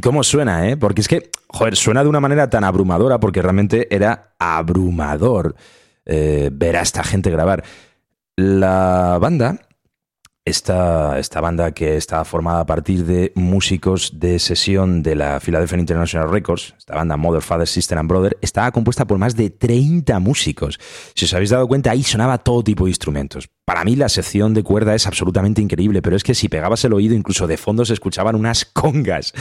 Cómo 0.00 0.22
suena, 0.22 0.68
¿eh? 0.68 0.76
Porque 0.76 1.00
es 1.00 1.08
que, 1.08 1.30
joder, 1.48 1.76
suena 1.76 2.02
de 2.02 2.08
una 2.08 2.20
manera 2.20 2.50
tan 2.50 2.64
abrumadora 2.64 3.20
porque 3.20 3.42
realmente 3.42 3.94
era 3.94 4.34
abrumador 4.38 5.56
eh, 6.04 6.50
ver 6.52 6.76
a 6.76 6.82
esta 6.82 7.04
gente 7.04 7.30
grabar. 7.30 7.64
La 8.36 9.18
banda 9.20 9.60
esta, 10.46 11.18
esta, 11.18 11.40
banda 11.40 11.72
que 11.72 11.96
está 11.96 12.24
formada 12.24 12.60
a 12.60 12.66
partir 12.66 13.04
de 13.04 13.32
músicos 13.34 14.20
de 14.20 14.38
sesión 14.38 15.02
de 15.02 15.16
la 15.16 15.40
Philadelphia 15.40 15.76
International 15.76 16.30
Records, 16.30 16.72
esta 16.78 16.94
banda 16.94 17.16
Mother, 17.16 17.42
Father, 17.42 17.66
Sister 17.66 17.98
and 17.98 18.08
Brother, 18.08 18.38
estaba 18.40 18.70
compuesta 18.70 19.04
por 19.06 19.18
más 19.18 19.34
de 19.34 19.50
30 19.50 20.20
músicos. 20.20 20.78
Si 21.14 21.24
os 21.24 21.34
habéis 21.34 21.50
dado 21.50 21.66
cuenta, 21.66 21.90
ahí 21.90 22.04
sonaba 22.04 22.38
todo 22.38 22.62
tipo 22.62 22.84
de 22.84 22.90
instrumentos. 22.90 23.48
Para 23.66 23.82
mí 23.82 23.96
la 23.96 24.08
sección 24.08 24.54
de 24.54 24.62
cuerda 24.62 24.94
es 24.94 25.08
absolutamente 25.08 25.60
increíble, 25.60 26.00
pero 26.00 26.14
es 26.14 26.22
que 26.22 26.36
si 26.36 26.48
pegabas 26.48 26.84
el 26.84 26.92
oído, 26.92 27.16
incluso 27.16 27.48
de 27.48 27.56
fondo 27.56 27.84
se 27.84 27.94
escuchaban 27.94 28.36
unas 28.36 28.64
congas. 28.72 29.32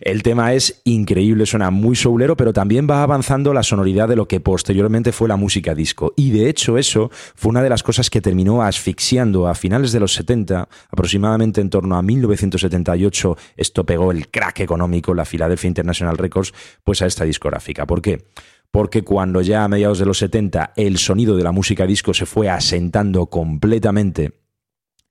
El 0.00 0.22
tema 0.22 0.52
es 0.52 0.80
increíble, 0.84 1.44
suena 1.44 1.72
muy 1.72 1.96
soulero, 1.96 2.36
pero 2.36 2.52
también 2.52 2.86
va 2.88 3.02
avanzando 3.02 3.52
la 3.52 3.64
sonoridad 3.64 4.08
de 4.08 4.14
lo 4.14 4.28
que 4.28 4.38
posteriormente 4.38 5.10
fue 5.10 5.26
la 5.26 5.34
música 5.34 5.74
disco. 5.74 6.12
Y 6.16 6.30
de 6.30 6.48
hecho 6.48 6.78
eso 6.78 7.10
fue 7.34 7.50
una 7.50 7.64
de 7.64 7.68
las 7.68 7.82
cosas 7.82 8.10
que 8.10 8.20
terminó 8.20 8.62
asfixiando 8.62 9.48
a 9.48 9.56
finales 9.56 9.90
de 9.90 9.98
los 9.98 10.14
70, 10.14 10.68
aproximadamente 10.90 11.60
en 11.60 11.68
torno 11.68 11.96
a 11.96 12.02
1978, 12.02 13.36
esto 13.56 13.84
pegó 13.84 14.12
el 14.12 14.28
crack 14.28 14.60
económico, 14.60 15.14
la 15.14 15.24
Philadelphia 15.24 15.66
International 15.66 16.16
Records, 16.16 16.54
pues 16.84 17.02
a 17.02 17.06
esta 17.06 17.24
discográfica. 17.24 17.88
¿Por 17.88 18.00
qué? 18.00 18.24
Porque 18.74 19.04
cuando 19.04 19.40
ya 19.40 19.62
a 19.62 19.68
mediados 19.68 20.00
de 20.00 20.04
los 20.04 20.18
70 20.18 20.72
el 20.74 20.98
sonido 20.98 21.36
de 21.36 21.44
la 21.44 21.52
música 21.52 21.86
disco 21.86 22.12
se 22.12 22.26
fue 22.26 22.48
asentando 22.48 23.26
completamente 23.26 24.43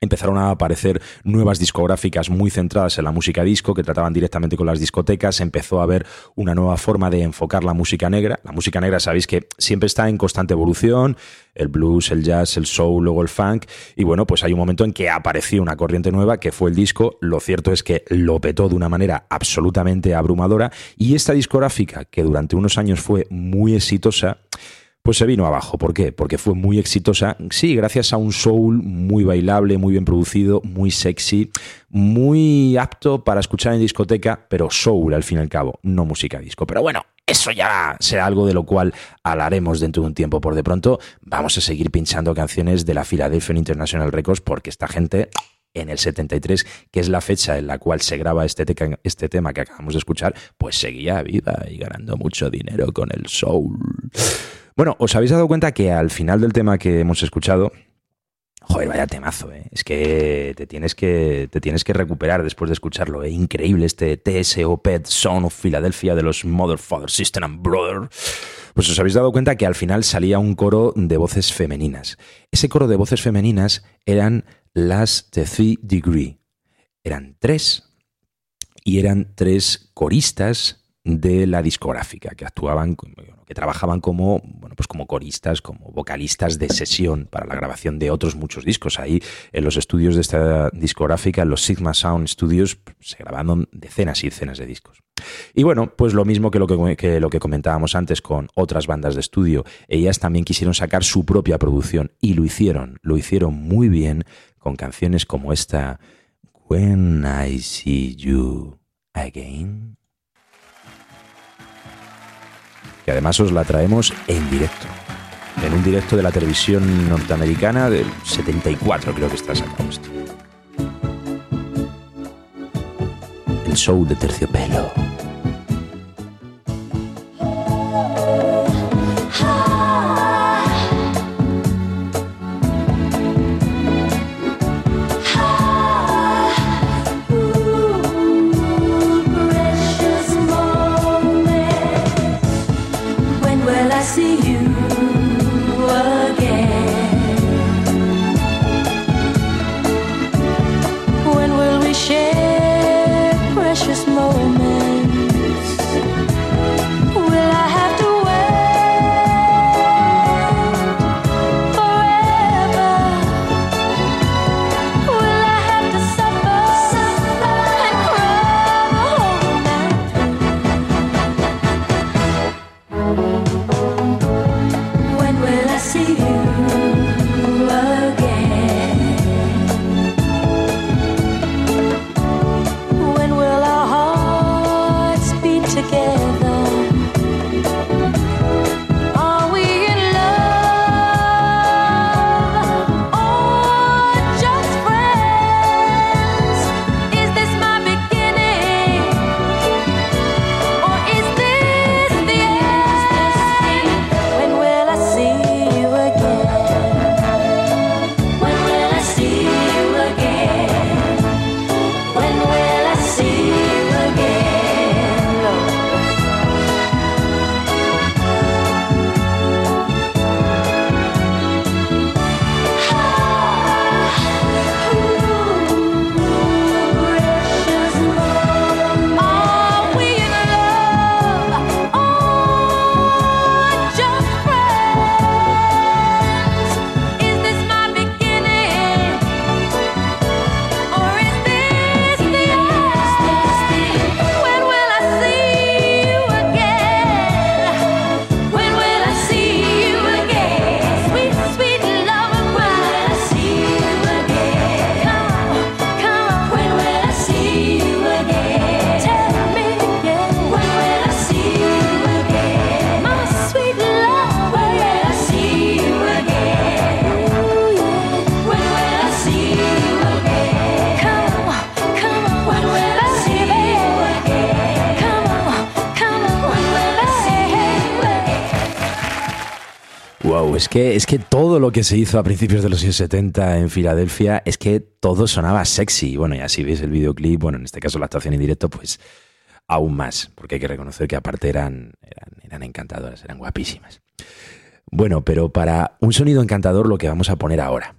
empezaron 0.04 0.38
a 0.38 0.52
aparecer 0.52 1.02
nuevas 1.24 1.60
discográficas 1.60 2.30
muy 2.30 2.50
centradas 2.50 2.98
en 2.98 3.06
la 3.06 3.12
música 3.12 3.44
disco 3.44 3.74
que 3.74 3.84
trataban 3.84 4.14
directamente 4.14 4.56
con 4.56 4.68
las 4.68 4.80
discotecas, 4.80 5.42
empezó 5.42 5.80
a 5.80 5.84
haber 5.84 6.06
una 6.36 6.56
nueva 6.56 6.78
forma 6.78 7.10
de 7.10 7.24
enfocar 7.24 7.64
la 7.64 7.74
música 7.74 8.10
negra. 8.10 8.40
La 8.44 8.52
música 8.52 8.80
negra 8.80 9.00
sabéis 9.00 9.28
que 9.28 9.48
siempre 9.58 9.88
está 9.88 10.10
en 10.10 10.18
constante 10.18 10.54
evolución, 10.54 11.18
el 11.56 11.68
blues, 11.68 12.12
el 12.12 12.24
jazz, 12.24 12.58
el 12.58 12.66
soul, 12.66 13.04
luego 13.04 13.22
el 13.22 13.30
funk, 13.30 13.66
y 13.96 14.04
bueno, 14.04 14.26
pues 14.26 14.44
hay 14.44 14.54
un 14.54 14.60
momento 14.60 14.84
en 14.86 14.94
que 14.94 15.10
apareció 15.10 15.62
una 15.62 15.76
corriente 15.76 16.12
nueva 16.12 16.40
que 16.40 16.52
fue 16.52 16.70
el 16.70 16.76
disco, 16.76 17.18
lo 17.22 17.40
cierto 17.40 17.72
es 17.72 17.84
que 17.84 18.04
lo 18.10 18.40
petó 18.40 18.70
de 18.70 18.76
una 18.76 18.90
manera 18.90 19.26
absolutamente 19.30 20.16
abrumadora. 20.16 20.72
Y 20.98 21.16
esta 21.16 21.34
discográfica 21.34 22.06
que 22.06 22.24
durante 22.24 22.56
unos 22.56 22.78
años 22.78 23.00
fue 23.00 23.28
muy 23.30 23.76
exitosa, 23.76 24.38
pues 25.04 25.18
se 25.18 25.26
vino 25.26 25.46
abajo. 25.46 25.78
¿Por 25.78 25.94
qué? 25.94 26.12
Porque 26.12 26.38
fue 26.38 26.56
muy 26.56 26.80
exitosa, 26.80 27.36
sí, 27.52 27.76
gracias 27.76 28.14
a 28.14 28.18
un 28.18 28.32
soul 28.32 28.82
muy 28.82 29.26
bailable, 29.26 29.78
muy 29.78 29.92
bien 29.92 30.06
producido, 30.06 30.62
muy 30.64 30.92
sexy, 30.92 31.52
muy 31.90 32.78
apto 32.78 33.24
para 33.24 33.42
escuchar 33.42 33.74
en 33.74 33.82
discoteca, 33.82 34.48
pero 34.50 34.72
soul 34.72 35.14
al 35.14 35.24
fin 35.24 35.38
y 35.38 35.42
al 35.42 35.50
cabo, 35.50 35.80
no 35.84 36.06
música 36.06 36.40
disco. 36.40 36.66
Pero 36.66 36.82
bueno, 36.82 37.06
eso 37.28 37.52
ya 37.52 37.98
será 38.00 38.26
algo 38.26 38.48
de 38.48 38.54
lo 38.54 38.64
cual 38.64 38.94
hablaremos 39.24 39.82
dentro 39.82 40.02
de 40.02 40.08
un 40.08 40.14
tiempo. 40.14 40.40
Por 40.40 40.56
de 40.56 40.64
pronto, 40.64 41.00
vamos 41.22 41.58
a 41.58 41.62
seguir 41.62 41.92
pinchando 41.92 42.34
canciones 42.34 42.86
de 42.86 42.94
la 42.94 43.04
Philadelphia 43.04 43.58
International 43.58 44.12
Records 44.12 44.42
porque 44.42 44.70
esta 44.70 44.88
gente 44.88 45.30
en 45.74 45.90
el 45.90 45.98
73, 45.98 46.66
que 46.92 47.00
es 47.00 47.10
la 47.10 47.20
fecha 47.20 47.58
en 47.58 47.68
la 47.68 47.80
cual 47.80 48.00
se 48.02 48.18
graba 48.18 48.46
este, 48.46 48.64
este 49.04 49.28
tema 49.28 49.54
que 49.54 49.62
acabamos 49.62 49.96
de 49.96 49.98
escuchar, 49.98 50.34
pues 50.58 50.76
seguía 50.78 51.22
viva 51.24 51.66
y 51.70 51.78
ganando 51.78 52.16
mucho 52.16 52.50
dinero 52.50 52.92
con 52.94 53.10
el 53.12 53.28
soul. 53.28 53.80
Bueno, 54.76 54.96
¿os 55.00 55.16
habéis 55.16 55.32
dado 55.32 55.48
cuenta 55.48 55.72
que 55.72 55.92
al 55.92 56.10
final 56.10 56.42
del 56.42 56.54
tema 56.54 56.78
que 56.78 57.00
hemos 57.00 57.22
escuchado, 57.24 57.72
Joder, 58.66 58.88
vaya 58.88 59.08
temazo, 59.08 59.52
¿eh? 59.52 59.66
Es 59.72 59.84
que 59.84 60.54
te 60.56 60.66
tienes 60.66 60.96
que, 60.96 61.50
te 61.52 61.60
tienes 61.60 61.84
que 61.84 61.92
recuperar 61.92 62.44
después 62.44 62.70
de 62.70 62.74
escucharlo, 62.74 63.24
¿eh? 63.24 63.30
Increíble 63.30 63.86
este 63.86 64.16
TSO 64.16 64.78
Pet 64.78 65.06
Son 65.06 65.44
of 65.44 65.62
Philadelphia 65.62 66.16
de 66.16 66.24
los 66.24 66.46
Mother, 66.46 66.78
Father, 66.78 67.10
Sister 67.10 67.44
and 67.44 67.62
Brother. 67.62 68.10
Pues 68.74 68.90
os 68.90 68.98
habéis 68.98 69.16
dado 69.16 69.34
cuenta 69.34 69.58
que 69.58 69.66
al 69.66 69.76
final 69.76 70.06
salía 70.06 70.40
un 70.40 70.56
coro 70.56 70.94
de 70.96 71.18
voces 71.18 71.52
femeninas. 71.52 72.18
Ese 72.52 72.70
coro 72.70 72.88
de 72.88 72.96
voces 72.96 73.22
femeninas 73.22 73.84
eran 74.06 74.46
las 74.74 75.30
The 75.32 75.44
Three 75.44 75.80
Degree. 75.82 76.40
Eran 77.04 77.36
tres. 77.40 77.84
Y 78.86 79.00
eran 79.00 79.34
tres 79.36 79.92
coristas 79.94 80.86
de 81.04 81.48
la 81.48 81.62
discográfica 81.62 82.30
que 82.32 82.46
actuaban 82.46 82.96
que 83.46 83.54
trabajaban 83.54 84.02
como, 84.02 84.42
bueno, 84.44 84.76
pues 84.76 84.88
como 84.88 85.08
coristas, 85.08 85.62
como 85.62 85.92
vocalistas 85.92 86.60
de 86.60 86.70
sesión 86.70 87.28
para 87.30 87.46
la 87.46 87.56
grabación 87.56 88.00
de 88.00 88.12
otros 88.12 88.36
muchos 88.36 88.66
discos. 88.66 89.00
Ahí 89.00 89.22
en 89.52 89.64
los 89.64 89.78
estudios 89.78 90.16
de 90.16 90.22
esta 90.22 90.70
discográfica, 90.72 91.42
en 91.42 91.50
los 91.50 91.62
Sigma 91.62 91.94
Sound 91.94 92.28
Studios, 92.28 92.78
se 93.00 93.18
grabaron 93.18 93.68
decenas 93.72 94.24
y 94.24 94.30
decenas 94.30 94.58
de 94.58 94.66
discos. 94.66 95.04
Y 95.54 95.64
bueno, 95.64 95.94
pues 95.96 96.14
lo 96.14 96.26
mismo 96.26 96.52
que 96.52 96.60
lo 96.60 96.68
que, 96.68 97.20
lo 97.20 97.30
que 97.30 97.40
comentábamos 97.40 97.96
antes 97.96 98.22
con 98.22 98.50
otras 98.56 98.88
bandas 98.88 99.16
de 99.16 99.22
estudio, 99.22 99.64
ellas 99.88 100.20
también 100.20 100.46
quisieron 100.46 100.74
sacar 100.74 101.04
su 101.04 101.26
propia 101.26 101.58
producción 101.58 102.12
y 102.20 102.34
lo 102.34 102.44
hicieron, 102.44 103.00
lo 103.02 103.18
hicieron 103.18 103.54
muy 103.54 103.90
bien 103.90 104.24
con 104.58 104.76
canciones 104.76 105.26
como 105.26 105.54
esta 105.54 106.00
When 106.70 107.26
I 107.26 107.60
See 107.60 108.16
You 108.16 108.80
Again 109.14 109.98
que 113.06 113.12
además 113.12 113.40
os 113.40 113.52
la 113.52 113.64
traemos 113.64 114.14
en 114.28 114.50
directo. 114.50 114.88
En 115.66 115.74
un 115.74 115.84
directo 115.84 116.18
de 116.18 116.24
la 116.24 116.32
televisión 116.32 117.10
norteamericana 117.10 117.90
del 117.90 118.06
74 118.24 119.14
creo 119.14 119.30
que 119.30 119.36
está 119.36 119.56
sacado 119.56 119.90
esto. 119.90 120.10
El 123.66 123.76
show 123.76 124.06
de 124.06 124.16
terciopelo. 124.16 124.92
Es 280.76 281.06
que 281.06 281.20
todo 281.20 281.60
lo 281.60 281.72
que 281.72 281.84
se 281.84 281.98
hizo 281.98 282.20
a 282.20 282.24
principios 282.24 282.64
de 282.64 282.70
los 282.70 282.84
años 282.84 282.96
70 282.96 283.60
en 283.60 283.70
Filadelfia 283.70 284.42
es 284.46 284.58
que 284.58 284.80
todo 284.80 285.28
sonaba 285.28 285.66
sexy. 285.66 286.18
Bueno, 286.18 286.36
ya 286.36 286.50
si 286.50 286.64
veis 286.64 286.82
el 286.82 286.90
videoclip, 286.90 287.40
bueno, 287.40 287.58
en 287.58 287.66
este 287.66 287.80
caso 287.80 288.00
la 288.00 288.06
actuación 288.06 288.34
en 288.34 288.40
directo, 288.40 288.70
pues 288.70 289.00
aún 289.68 289.96
más, 289.96 290.32
porque 290.36 290.56
hay 290.56 290.62
que 290.62 290.68
reconocer 290.68 291.08
que 291.08 291.16
aparte 291.16 291.50
eran, 291.50 291.94
eran, 292.02 292.30
eran 292.44 292.64
encantadoras, 292.64 293.24
eran 293.24 293.38
guapísimas. 293.38 294.02
Bueno, 294.92 295.24
pero 295.24 295.50
para 295.50 295.98
un 296.00 296.14
sonido 296.14 296.42
encantador 296.42 296.88
lo 296.88 296.98
que 296.98 297.08
vamos 297.08 297.30
a 297.30 297.36
poner 297.36 297.62
ahora 297.62 297.96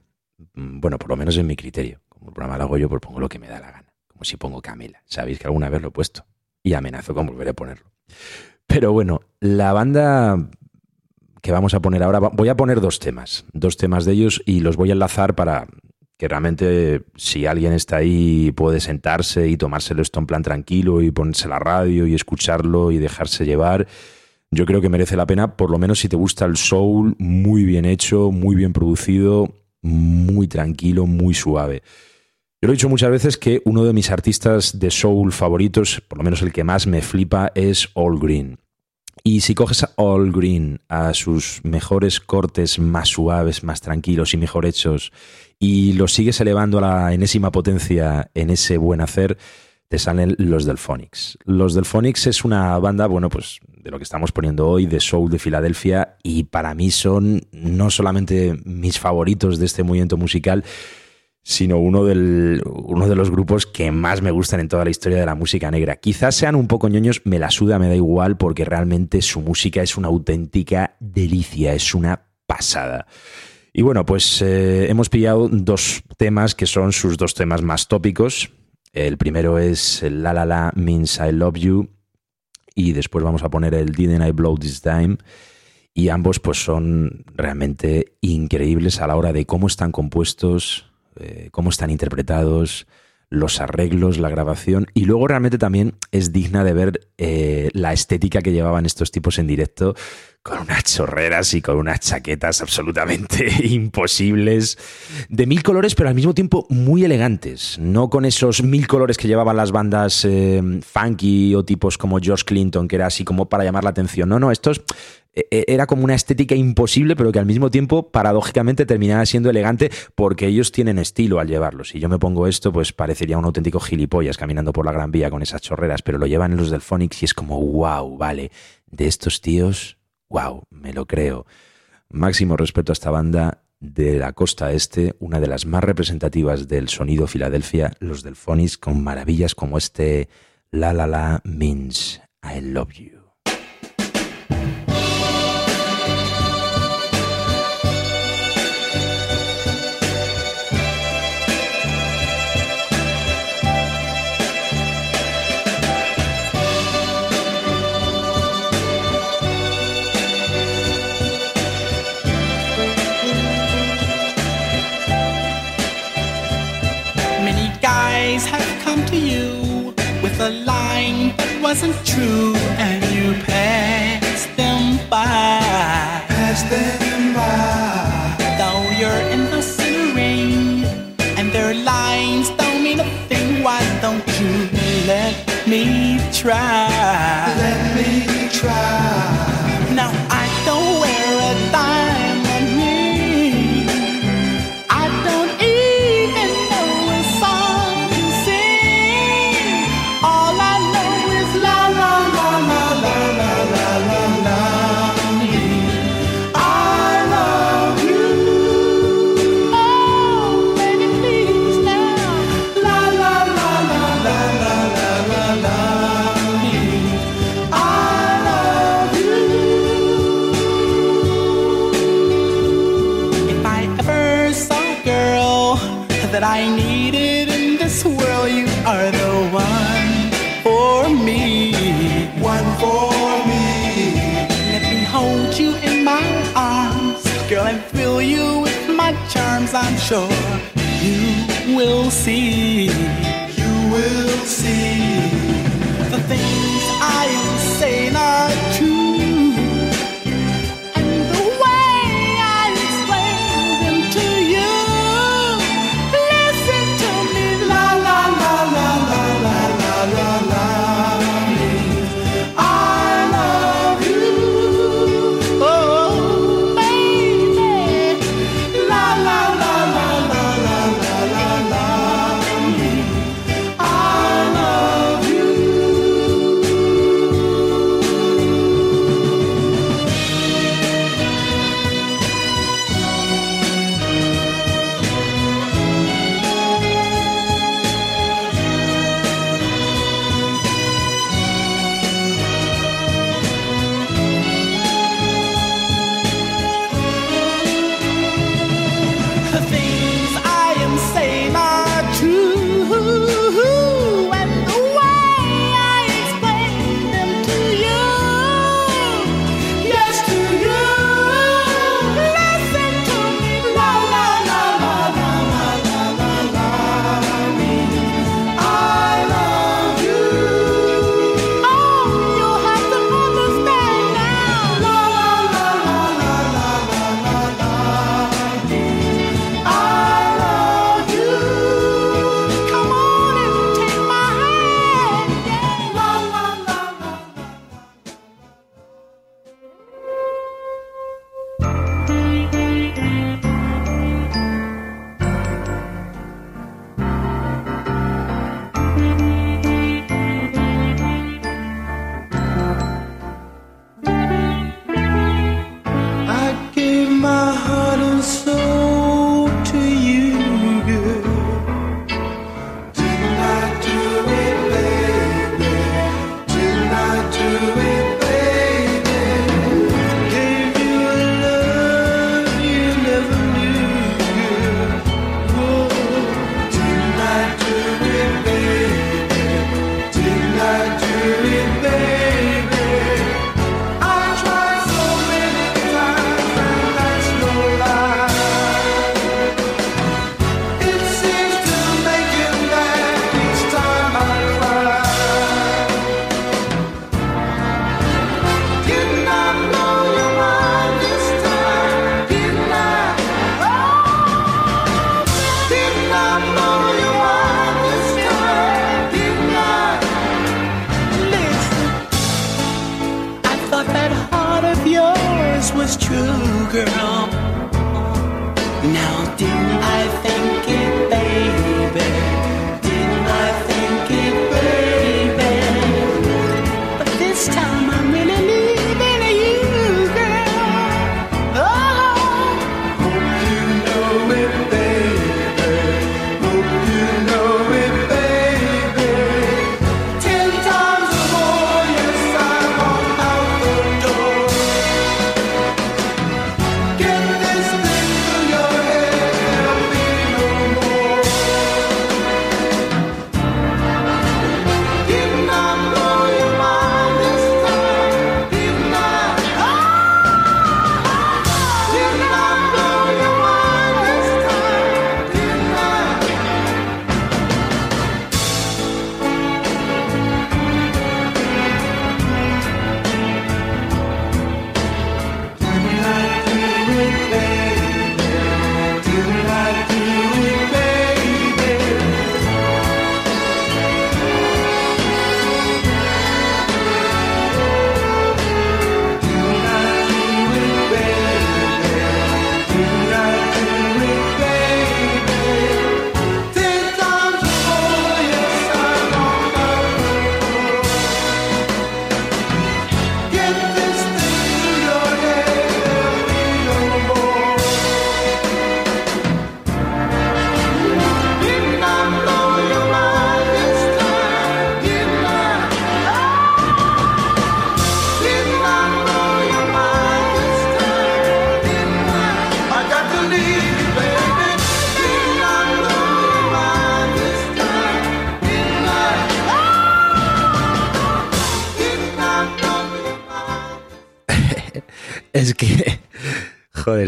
Mm, 0.54 0.80
bueno, 0.80 0.98
por 0.98 1.08
lo 1.10 1.16
menos 1.16 1.36
en 1.36 1.46
mi 1.46 1.56
criterio. 1.56 2.00
Como 2.08 2.28
el 2.28 2.34
programa 2.34 2.58
lo 2.58 2.64
hago 2.64 2.78
yo, 2.78 2.88
pues 2.88 3.00
pongo 3.00 3.20
lo 3.20 3.28
que 3.28 3.38
me 3.38 3.48
da 3.48 3.60
la 3.60 3.70
gana. 3.70 3.94
Como 4.06 4.24
si 4.24 4.36
pongo 4.36 4.62
Camila. 4.62 5.02
Sabéis 5.04 5.38
que 5.38 5.46
alguna 5.46 5.68
vez 5.68 5.82
lo 5.82 5.88
he 5.88 5.92
puesto. 5.92 6.26
Y 6.62 6.74
amenazo 6.74 7.14
con 7.14 7.26
volver 7.26 7.48
a 7.48 7.52
ponerlo. 7.52 7.90
Pero 8.66 8.92
bueno, 8.92 9.20
la 9.40 9.72
banda 9.72 10.48
que 11.44 11.52
vamos 11.52 11.74
a 11.74 11.80
poner 11.80 12.02
ahora, 12.02 12.20
voy 12.20 12.48
a 12.48 12.56
poner 12.56 12.80
dos 12.80 12.98
temas, 12.98 13.44
dos 13.52 13.76
temas 13.76 14.06
de 14.06 14.12
ellos 14.12 14.42
y 14.46 14.60
los 14.60 14.76
voy 14.76 14.88
a 14.88 14.92
enlazar 14.94 15.34
para 15.34 15.66
que 16.16 16.26
realmente 16.26 17.02
si 17.16 17.44
alguien 17.44 17.74
está 17.74 17.96
ahí 17.96 18.50
puede 18.52 18.80
sentarse 18.80 19.46
y 19.46 19.58
tomárselo 19.58 20.00
esto 20.00 20.20
en 20.20 20.26
plan 20.26 20.42
tranquilo 20.42 21.02
y 21.02 21.10
ponerse 21.10 21.46
la 21.46 21.58
radio 21.58 22.06
y 22.06 22.14
escucharlo 22.14 22.92
y 22.92 22.96
dejarse 22.96 23.44
llevar. 23.44 23.86
Yo 24.50 24.64
creo 24.64 24.80
que 24.80 24.88
merece 24.88 25.18
la 25.18 25.26
pena, 25.26 25.54
por 25.54 25.70
lo 25.70 25.76
menos 25.76 25.98
si 25.98 26.08
te 26.08 26.16
gusta 26.16 26.46
el 26.46 26.56
soul, 26.56 27.14
muy 27.18 27.64
bien 27.64 27.84
hecho, 27.84 28.30
muy 28.30 28.56
bien 28.56 28.72
producido, 28.72 29.52
muy 29.82 30.48
tranquilo, 30.48 31.04
muy 31.04 31.34
suave. 31.34 31.82
Yo 32.62 32.68
lo 32.68 32.72
he 32.72 32.76
dicho 32.76 32.88
muchas 32.88 33.10
veces 33.10 33.36
que 33.36 33.60
uno 33.66 33.84
de 33.84 33.92
mis 33.92 34.10
artistas 34.10 34.78
de 34.78 34.90
soul 34.90 35.30
favoritos, 35.30 36.00
por 36.08 36.16
lo 36.16 36.24
menos 36.24 36.40
el 36.40 36.54
que 36.54 36.64
más 36.64 36.86
me 36.86 37.02
flipa, 37.02 37.52
es 37.54 37.90
All 37.92 38.18
Green. 38.18 38.63
Y 39.22 39.40
si 39.40 39.54
coges 39.54 39.84
a 39.84 39.92
All 39.96 40.32
Green, 40.32 40.80
a 40.88 41.14
sus 41.14 41.60
mejores 41.62 42.20
cortes 42.20 42.78
más 42.78 43.08
suaves, 43.08 43.64
más 43.64 43.80
tranquilos 43.80 44.34
y 44.34 44.36
mejor 44.36 44.66
hechos, 44.66 45.12
y 45.58 45.92
los 45.94 46.12
sigues 46.12 46.40
elevando 46.40 46.78
a 46.78 46.80
la 46.80 47.14
enésima 47.14 47.50
potencia 47.52 48.30
en 48.34 48.50
ese 48.50 48.76
buen 48.76 49.00
hacer, 49.00 49.38
te 49.88 49.98
salen 49.98 50.34
los 50.38 50.64
Delphonics. 50.64 51.38
Los 51.44 51.74
Delphonics 51.74 52.26
es 52.26 52.44
una 52.44 52.76
banda, 52.78 53.06
bueno, 53.06 53.28
pues 53.28 53.60
de 53.68 53.90
lo 53.90 53.98
que 53.98 54.04
estamos 54.04 54.32
poniendo 54.32 54.68
hoy, 54.68 54.86
de 54.86 54.98
Soul 54.98 55.30
de 55.30 55.38
Filadelfia, 55.38 56.16
y 56.22 56.44
para 56.44 56.74
mí 56.74 56.90
son 56.90 57.42
no 57.52 57.90
solamente 57.90 58.58
mis 58.64 58.98
favoritos 58.98 59.58
de 59.58 59.66
este 59.66 59.82
movimiento 59.82 60.16
musical, 60.16 60.64
sino 61.44 61.78
uno, 61.78 62.04
del, 62.04 62.62
uno 62.64 63.06
de 63.06 63.14
los 63.14 63.30
grupos 63.30 63.66
que 63.66 63.92
más 63.92 64.22
me 64.22 64.30
gustan 64.30 64.60
en 64.60 64.68
toda 64.68 64.84
la 64.84 64.90
historia 64.90 65.18
de 65.18 65.26
la 65.26 65.34
música 65.34 65.70
negra. 65.70 65.96
Quizás 65.96 66.34
sean 66.34 66.54
un 66.54 66.66
poco 66.66 66.88
ñoños, 66.88 67.20
me 67.24 67.38
la 67.38 67.50
suda, 67.50 67.78
me 67.78 67.86
da 67.86 67.94
igual, 67.94 68.38
porque 68.38 68.64
realmente 68.64 69.20
su 69.20 69.42
música 69.42 69.82
es 69.82 69.98
una 69.98 70.08
auténtica 70.08 70.96
delicia, 71.00 71.74
es 71.74 71.94
una 71.94 72.22
pasada. 72.46 73.06
Y 73.74 73.82
bueno, 73.82 74.06
pues 74.06 74.40
eh, 74.40 74.88
hemos 74.88 75.10
pillado 75.10 75.48
dos 75.50 76.02
temas 76.16 76.54
que 76.54 76.64
son 76.64 76.92
sus 76.92 77.18
dos 77.18 77.34
temas 77.34 77.60
más 77.60 77.88
tópicos. 77.88 78.50
El 78.94 79.18
primero 79.18 79.58
es 79.58 80.02
La 80.02 80.32
La 80.32 80.46
La 80.46 80.72
Means 80.74 81.18
I 81.18 81.32
Love 81.32 81.56
You 81.56 81.90
y 82.74 82.92
después 82.92 83.22
vamos 83.22 83.42
a 83.42 83.50
poner 83.50 83.74
el 83.74 83.92
Didn't 83.92 84.26
I 84.26 84.30
Blow 84.32 84.56
This 84.56 84.80
Time 84.80 85.18
y 85.92 86.08
ambos 86.08 86.40
pues 86.40 86.64
son 86.64 87.24
realmente 87.34 88.16
increíbles 88.20 89.00
a 89.00 89.06
la 89.06 89.16
hora 89.16 89.32
de 89.32 89.44
cómo 89.44 89.66
están 89.66 89.92
compuestos, 89.92 90.93
eh, 91.18 91.48
cómo 91.50 91.70
están 91.70 91.90
interpretados, 91.90 92.86
los 93.30 93.60
arreglos, 93.60 94.18
la 94.18 94.28
grabación 94.28 94.86
y 94.94 95.04
luego 95.04 95.28
realmente 95.28 95.58
también 95.58 95.96
es 96.12 96.32
digna 96.32 96.64
de 96.64 96.72
ver 96.72 97.00
eh, 97.18 97.68
la 97.72 97.92
estética 97.92 98.40
que 98.40 98.52
llevaban 98.52 98.86
estos 98.86 99.10
tipos 99.10 99.38
en 99.38 99.46
directo 99.46 99.94
con 100.42 100.58
unas 100.58 100.84
chorreras 100.84 101.54
y 101.54 101.62
con 101.62 101.78
unas 101.78 102.00
chaquetas 102.00 102.60
absolutamente 102.60 103.50
imposibles, 103.64 104.78
de 105.30 105.46
mil 105.46 105.62
colores, 105.62 105.94
pero 105.94 106.10
al 106.10 106.14
mismo 106.14 106.34
tiempo 106.34 106.66
muy 106.68 107.02
elegantes, 107.02 107.78
no 107.78 108.10
con 108.10 108.26
esos 108.26 108.62
mil 108.62 108.86
colores 108.86 109.16
que 109.16 109.26
llevaban 109.26 109.56
las 109.56 109.72
bandas 109.72 110.22
eh, 110.26 110.62
funky 110.82 111.54
o 111.54 111.64
tipos 111.64 111.96
como 111.96 112.18
George 112.20 112.44
Clinton, 112.44 112.88
que 112.88 112.96
era 112.96 113.06
así 113.06 113.24
como 113.24 113.48
para 113.48 113.64
llamar 113.64 113.84
la 113.84 113.90
atención. 113.90 114.28
No, 114.28 114.38
no, 114.38 114.52
estos 114.52 114.82
era 115.50 115.86
como 115.86 116.04
una 116.04 116.14
estética 116.14 116.54
imposible, 116.54 117.16
pero 117.16 117.32
que 117.32 117.38
al 117.38 117.46
mismo 117.46 117.70
tiempo, 117.70 118.10
paradójicamente, 118.10 118.86
terminaba 118.86 119.26
siendo 119.26 119.50
elegante 119.50 119.90
porque 120.14 120.46
ellos 120.46 120.72
tienen 120.72 120.98
estilo 120.98 121.40
al 121.40 121.48
llevarlo. 121.48 121.84
Si 121.84 121.98
yo 121.98 122.08
me 122.08 122.18
pongo 122.18 122.46
esto, 122.46 122.72
pues 122.72 122.92
parecería 122.92 123.38
un 123.38 123.44
auténtico 123.44 123.80
gilipollas 123.80 124.36
caminando 124.36 124.72
por 124.72 124.84
la 124.84 124.92
Gran 124.92 125.10
Vía 125.10 125.30
con 125.30 125.42
esas 125.42 125.60
chorreras, 125.60 126.02
pero 126.02 126.18
lo 126.18 126.26
llevan 126.26 126.56
los 126.56 126.70
del 126.70 126.80
Phonics 126.80 127.22
y 127.22 127.24
es 127.24 127.34
como, 127.34 127.60
wow, 127.60 128.16
vale, 128.16 128.50
de 128.86 129.06
estos 129.06 129.40
tíos, 129.40 129.98
wow, 130.28 130.64
me 130.70 130.92
lo 130.92 131.06
creo. 131.06 131.46
Máximo 132.08 132.56
respeto 132.56 132.92
a 132.92 132.94
esta 132.94 133.10
banda 133.10 133.62
de 133.80 134.18
la 134.18 134.32
costa 134.32 134.72
este, 134.72 135.14
una 135.18 135.40
de 135.40 135.48
las 135.48 135.66
más 135.66 135.84
representativas 135.84 136.68
del 136.68 136.88
sonido 136.88 137.26
Filadelfia, 137.26 137.92
los 137.98 138.22
del 138.22 138.36
Phonics, 138.36 138.78
con 138.78 139.02
maravillas 139.02 139.54
como 139.54 139.78
este 139.78 140.28
La 140.70 140.92
La 140.92 141.06
La 141.06 141.40
means 141.44 142.20
I 142.42 142.60
love 142.60 142.92
you. 142.92 143.23
True 172.14 172.54
and 172.78 173.02
you 173.14 173.34
pass 173.42 174.46
them 174.56 174.98
by. 175.10 175.58
Passed 176.28 176.68
them 176.70 177.34
by. 177.34 178.54
Though 178.58 178.84
you're 179.00 179.24
in 179.34 179.42
the 179.50 179.62
rain 180.14 180.84
and 181.38 181.50
their 181.50 181.74
lines 181.74 182.50
don't 182.50 182.82
mean 182.82 183.00
a 183.00 183.08
thing, 183.28 183.62
why 183.64 183.80
don't 184.00 184.26
you 184.40 184.52
let 185.06 185.34
me 185.66 186.20
try? 186.32 187.03
I'm 239.76 239.96
sure 239.96 240.28
you 241.02 241.76
will 241.76 242.08
see. 242.10 242.84
You 242.86 243.90
will 243.90 244.38
see 244.46 245.28
the 246.10 246.20
things 246.28 246.63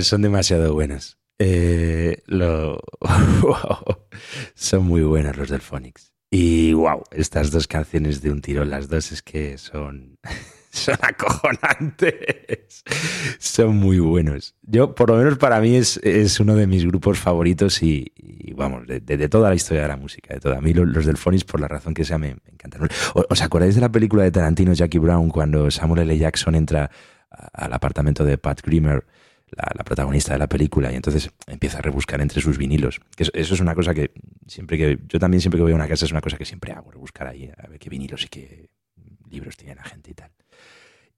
son 0.02 0.22
demasiado 0.22 0.72
buenas. 0.74 1.18
Eh, 1.38 2.22
lo, 2.26 2.78
son 4.54 4.84
muy 4.84 5.02
buenas 5.02 5.36
los 5.36 5.48
del 5.50 5.60
Phonics. 5.60 6.12
Y 6.30 6.72
wow, 6.72 7.02
estas 7.12 7.50
dos 7.50 7.66
canciones 7.68 8.20
de 8.20 8.30
un 8.30 8.40
tiro, 8.40 8.64
las 8.64 8.88
dos 8.88 9.12
es 9.12 9.22
que 9.22 9.56
son, 9.58 10.18
son 10.70 10.96
acojonantes. 11.00 12.82
Son 13.38 13.76
muy 13.76 13.98
buenos. 13.98 14.54
Yo, 14.62 14.94
por 14.94 15.10
lo 15.10 15.16
menos 15.16 15.38
para 15.38 15.60
mí, 15.60 15.76
es, 15.76 15.98
es 16.02 16.40
uno 16.40 16.54
de 16.56 16.66
mis 16.66 16.84
grupos 16.86 17.18
favoritos 17.18 17.82
y, 17.82 18.12
vamos, 18.54 18.86
de, 18.86 19.28
toda 19.28 19.50
la 19.50 19.54
historia 19.54 19.82
de 19.82 19.88
la 19.88 19.96
música, 19.96 20.34
de 20.34 20.40
toda. 20.40 20.58
A 20.58 20.60
mí 20.60 20.74
lo- 20.74 20.84
los, 20.84 21.06
del 21.06 21.16
Phonics, 21.16 21.44
por 21.44 21.60
la 21.60 21.68
razón 21.68 21.94
que 21.94 22.04
sea, 22.04 22.18
me, 22.18 22.34
me 22.34 22.52
encantan. 22.52 22.88
¿O- 23.14 23.24
¿Os 23.28 23.42
acordáis 23.42 23.74
de 23.74 23.80
la 23.80 23.92
película 23.92 24.22
de 24.24 24.30
Tarantino, 24.30 24.72
Jackie 24.72 24.98
Brown, 24.98 25.28
cuando 25.30 25.70
Samuel 25.70 26.02
L. 26.02 26.18
Jackson 26.18 26.54
entra 26.54 26.90
al 27.30 27.72
apartamento 27.72 28.24
de 28.24 28.38
Pat 28.38 28.60
Grimmer, 28.62 29.04
la, 29.50 29.84
protagonista 29.84 30.32
de 30.32 30.38
la 30.38 30.48
película, 30.48 30.92
y 30.92 30.96
entonces 30.96 31.30
empieza 31.46 31.78
a 31.78 31.82
rebuscar 31.82 32.20
entre 32.20 32.40
sus 32.40 32.58
vinilos? 32.58 33.00
Eso, 33.16 33.30
eso 33.34 33.54
es 33.54 33.60
una 33.60 33.74
cosa 33.74 33.94
que 33.94 34.12
siempre 34.46 34.78
que, 34.78 34.98
yo 35.08 35.18
también 35.18 35.40
siempre 35.40 35.58
que 35.58 35.62
voy 35.62 35.72
a 35.72 35.76
una 35.76 35.88
casa 35.88 36.04
es 36.04 36.10
una 36.10 36.20
cosa 36.20 36.36
que 36.36 36.44
siempre 36.44 36.72
hago, 36.72 36.90
rebuscar 36.90 37.28
ahí 37.28 37.50
a 37.56 37.68
ver 37.68 37.78
qué 37.78 37.90
vinilos 37.90 38.24
y 38.24 38.28
qué 38.28 38.70
libros 39.30 39.56
tiene 39.56 39.74
la 39.74 39.84
gente 39.84 40.10
y 40.10 40.14
tal. 40.14 40.30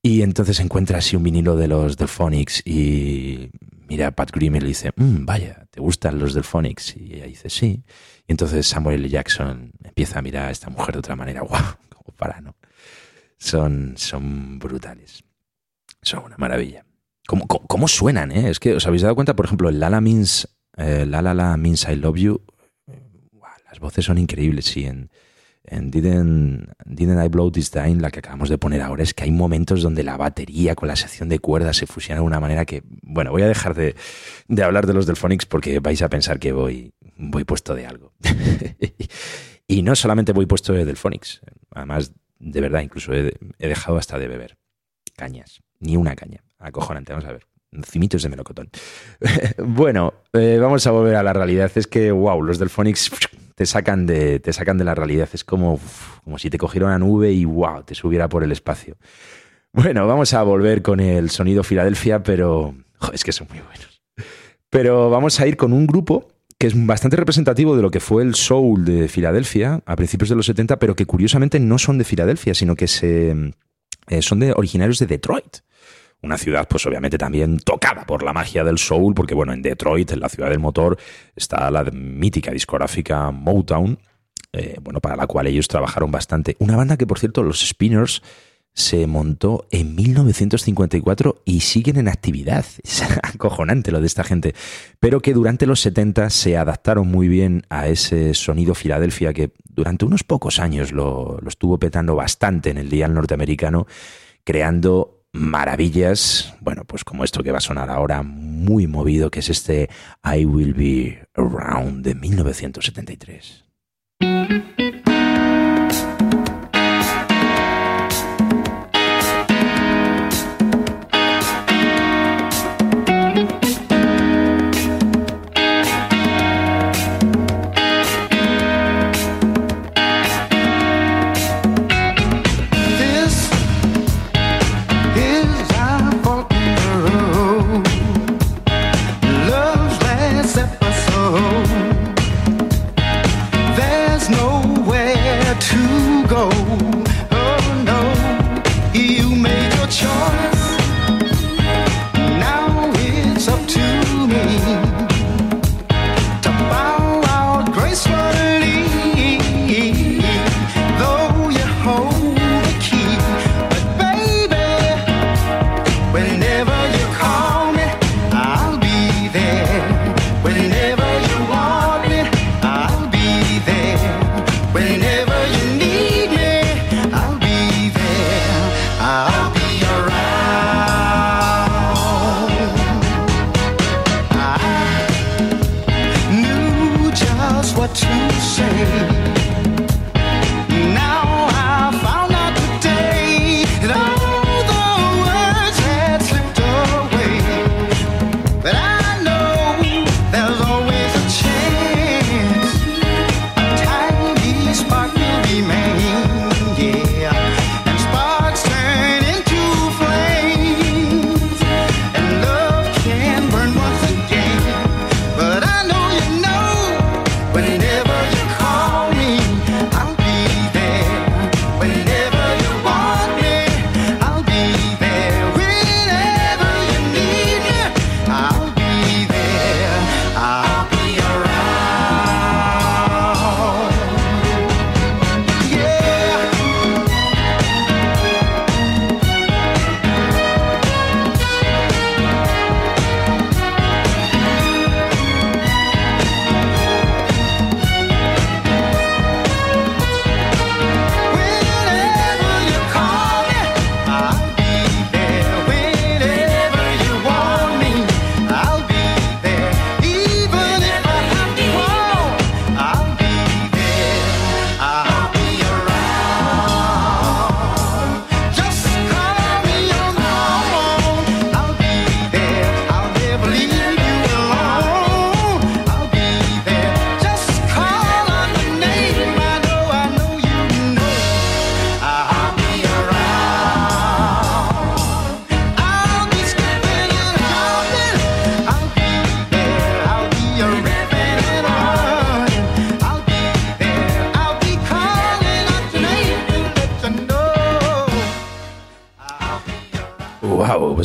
Y 0.03 0.23
entonces 0.23 0.61
encuentra 0.61 0.99
así 0.99 1.17
un 1.17 1.25
vinilo 1.25 1.57
de 1.57 1.69
los 1.69 1.97
Delphonics 1.97 2.63
y 2.65 3.51
mira 3.89 4.09
a 4.09 4.11
Pat 4.13 4.31
Grimm 4.31 4.57
y 4.57 4.61
le 4.61 4.69
dice, 4.69 4.93
"Mm, 4.95 5.25
vaya, 5.25 5.67
¿te 5.71 5.81
gustan 5.81 6.19
los 6.19 6.35
Delphonics? 6.35 6.97
Y 6.97 7.15
ella 7.15 7.27
dice, 7.27 7.51
sí. 7.51 7.83
Y 8.27 8.33
entonces 8.33 8.67
Samuel. 8.67 9.09
Jackson 9.09 9.73
empieza 9.83 10.19
a 10.19 10.23
mirar 10.23 10.49
a 10.49 10.51
esta 10.51 10.71
mujer 10.71 10.95
de 10.95 10.99
otra 11.01 11.17
manera, 11.17 11.41
guau, 11.43 11.63
como 11.89 12.17
para, 12.17 12.41
¿no? 12.41 12.57
Son, 13.39 13.95
son 13.97 14.59
brutales. 14.59 15.25
Son 16.03 16.25
una 16.25 16.37
maravilla. 16.37 16.85
¿Cómo, 17.29 17.47
cómo, 17.47 17.89
suenan, 17.89 18.33
eh? 18.33 18.49
Es 18.49 18.59
que 18.59 18.73
os 18.73 18.87
habéis 18.87 19.03
dado 19.03 19.15
cuenta, 19.15 19.37
por 19.37 19.45
ejemplo, 19.45 19.69
el 19.69 19.79
Lala 19.79 20.01
Means, 20.01 20.49
eh, 20.79 21.05
La 21.07 21.21
La 21.21 21.35
La 21.35 21.59
Means 21.59 21.87
I 21.87 21.97
Love 21.97 22.17
You, 22.17 22.41
eh, 22.87 23.03
las 23.67 23.79
voces 23.81 24.07
son 24.07 24.17
increíbles, 24.17 24.65
sí, 24.65 24.87
en, 24.87 25.11
Didn't, 25.91 26.71
Didn't 26.87 27.23
I 27.23 27.29
Blow 27.29 27.53
This 27.53 27.71
Time, 27.71 27.97
la 27.97 28.11
que 28.11 28.21
acabamos 28.21 28.49
de 28.49 28.57
poner 28.57 28.81
ahora, 28.81 29.03
es 29.03 29.13
que 29.13 29.25
hay 29.25 29.31
momentos 29.31 29.83
donde 29.83 30.05
la 30.05 30.17
batería 30.17 30.75
con 30.75 30.89
la 30.89 30.97
sección 30.97 31.29
de 31.29 31.39
cuerdas 31.39 31.77
se 31.77 31.87
fusionan 31.87 32.25
de 32.25 32.27
una 32.29 32.41
manera 32.41 32.65
que, 32.65 32.83
bueno, 33.03 33.31
voy 33.31 33.43
a 33.43 33.47
dejar 33.49 33.75
de, 33.75 33.95
de 34.47 34.63
hablar 34.63 34.87
de 34.87 34.95
los 34.95 35.05
Delphonics 35.05 35.45
porque 35.45 35.81
vais 35.81 36.01
a 36.01 36.09
pensar 36.09 36.39
que 36.39 36.53
voy, 36.53 36.95
voy 37.19 37.45
puesto 37.45 37.75
de 37.75 37.85
algo. 37.85 38.15
y 39.69 39.83
no 39.83 39.95
solamente 39.97 40.33
voy 40.33 40.47
puesto 40.47 40.73
de 40.73 40.87
Delphonics, 40.87 41.43
además, 41.75 42.15
de 42.39 42.61
verdad, 42.63 42.81
incluso 42.81 43.13
he 43.13 43.35
dejado 43.59 43.99
hasta 43.99 44.19
de 44.19 44.29
beber 44.29 44.57
cañas, 45.15 45.61
ni 45.79 45.99
una 45.99 46.17
caña, 46.17 46.43
acojonante, 46.59 47.13
vamos 47.13 47.29
a 47.29 47.33
ver. 47.33 47.47
Cimitos 47.85 48.23
de 48.23 48.31
melocotón. 48.31 48.71
bueno, 49.59 50.15
eh, 50.33 50.59
vamos 50.61 50.87
a 50.87 50.91
volver 50.91 51.17
a 51.17 51.23
la 51.23 51.33
realidad. 51.33 51.71
Es 51.75 51.87
que, 51.87 52.11
wow, 52.11 52.43
los 52.43 52.59
Delphonics 52.59 53.11
te 53.55 53.67
sacan 53.67 54.07
de, 54.07 54.41
te 54.41 54.53
sacan 54.53 54.79
de 54.79 54.85
la 54.85 54.95
realidad. 54.95 55.29
Es 55.33 55.45
como, 55.45 55.79
como 56.25 56.39
si 56.39 56.49
te 56.49 56.57
cogiera 56.57 56.87
una 56.87 56.99
nube 56.99 57.33
y 57.33 57.45
wow, 57.45 57.83
te 57.83 57.95
subiera 57.95 58.29
por 58.29 58.43
el 58.43 58.53
espacio. 58.53 58.97
Bueno, 59.73 60.07
vamos 60.07 60.33
a 60.33 60.43
volver 60.43 60.81
con 60.81 60.99
el 61.01 61.29
sonido 61.29 61.63
Filadelfia, 61.63 62.23
pero 62.23 62.75
es 63.13 63.23
que 63.23 63.33
son 63.33 63.49
muy 63.51 63.61
buenos. 63.61 64.01
Pero 64.71 65.11
vamos 65.11 65.39
a 65.41 65.47
ir 65.47 65.57
con 65.57 65.73
un 65.73 65.87
grupo 65.87 66.29
que 66.59 66.67
es 66.67 66.87
bastante 66.87 67.17
representativo 67.17 67.77
de 67.77 67.83
lo 67.83 67.91
que 67.91 68.01
fue 68.01 68.23
el 68.23 68.35
soul 68.35 68.85
de 68.85 69.09
Filadelfia 69.09 69.81
a 69.87 69.97
principios 69.97 70.29
de 70.29 70.35
los 70.35 70.47
70, 70.47 70.79
pero 70.79 70.97
que 70.97 71.07
curiosamente 71.07 71.61
no 71.61 71.79
son 71.79 71.99
de 71.99 72.05
Filadelfia, 72.05 72.55
sino 72.55 72.75
que 72.75 72.89
se, 72.89 73.53
eh, 74.09 74.23
son 74.23 74.41
de 74.41 74.53
originarios 74.53 74.99
de 74.99 75.07
Detroit. 75.07 75.59
Una 76.21 76.37
ciudad, 76.37 76.67
pues 76.69 76.85
obviamente 76.87 77.17
también 77.17 77.59
tocada 77.61 78.05
por 78.05 78.25
la 78.25 78.33
magia 78.33 78.65
del 78.65 78.79
soul, 78.79 79.15
porque 79.15 79.35
bueno, 79.35 79.53
en 79.53 79.63
Detroit, 79.63 80.11
en 80.11 80.21
la 80.21 80.29
ciudad 80.29 80.51
del 80.51 80.59
motor, 80.59 80.99
está 81.37 81.71
la 81.71 81.85
mítica 81.85 82.51
discográfica 82.51 83.31
Motown, 83.31 83.99
eh, 84.53 84.79
bueno, 84.83 85.01
para 85.01 85.15
la 85.15 85.27
cual 85.27 85.47
ellos 85.47 85.69
trabajaron 85.69 86.11
bastante. 86.11 86.57
Una 86.59 86.77
banda 86.77 86.97
que, 86.97 87.07
por 87.07 87.19
cierto, 87.19 87.43
los 87.43 87.61
Spinners 87.61 88.23
se 88.79 89.07
montó 89.07 89.67
en 89.71 89.97
1954 89.97 91.43
y 91.45 91.61
siguen 91.61 91.97
en 91.97 92.09
actividad. 92.09 92.65
Es 92.83 93.03
acojonante 93.23 93.91
lo 93.91 94.01
de 94.01 94.07
esta 94.07 94.25
gente. 94.25 94.55
Pero 95.01 95.21
que 95.21 95.35
durante 95.35 95.67
los 95.67 95.81
70 95.81 96.31
se 96.31 96.57
adaptaron 96.57 97.09
muy 97.09 97.29
bien 97.29 97.65
a 97.71 97.89
ese 97.89 98.35
sonido 98.35 98.75
Filadelfia 98.75 99.33
que 99.33 99.53
durante 99.65 100.05
unos 100.05 100.25
pocos 100.25 100.59
años 100.59 100.93
lo, 100.93 101.39
lo 101.41 101.49
estuvo 101.49 101.79
petando 101.79 102.15
bastante 102.15 102.71
en 102.71 102.79
el 102.79 102.89
dial 102.89 103.15
norteamericano, 103.15 103.87
creando 104.45 105.18
maravillas, 105.39 106.55
bueno, 106.61 106.85
pues 106.85 107.05
como 107.05 107.25
esto 107.25 107.43
que 107.43 107.53
va 107.53 107.59
a 107.59 107.63
sonar 107.63 107.91
ahora 107.91 108.23
muy 108.23 108.87
movido, 108.87 109.31
que 109.31 109.41
es 109.41 109.49
este 109.49 109.89
I 110.25 110.45
Will 110.45 110.75
Be 110.75 111.27
Around 111.35 112.05
de 112.05 112.15
1973. 112.15 113.68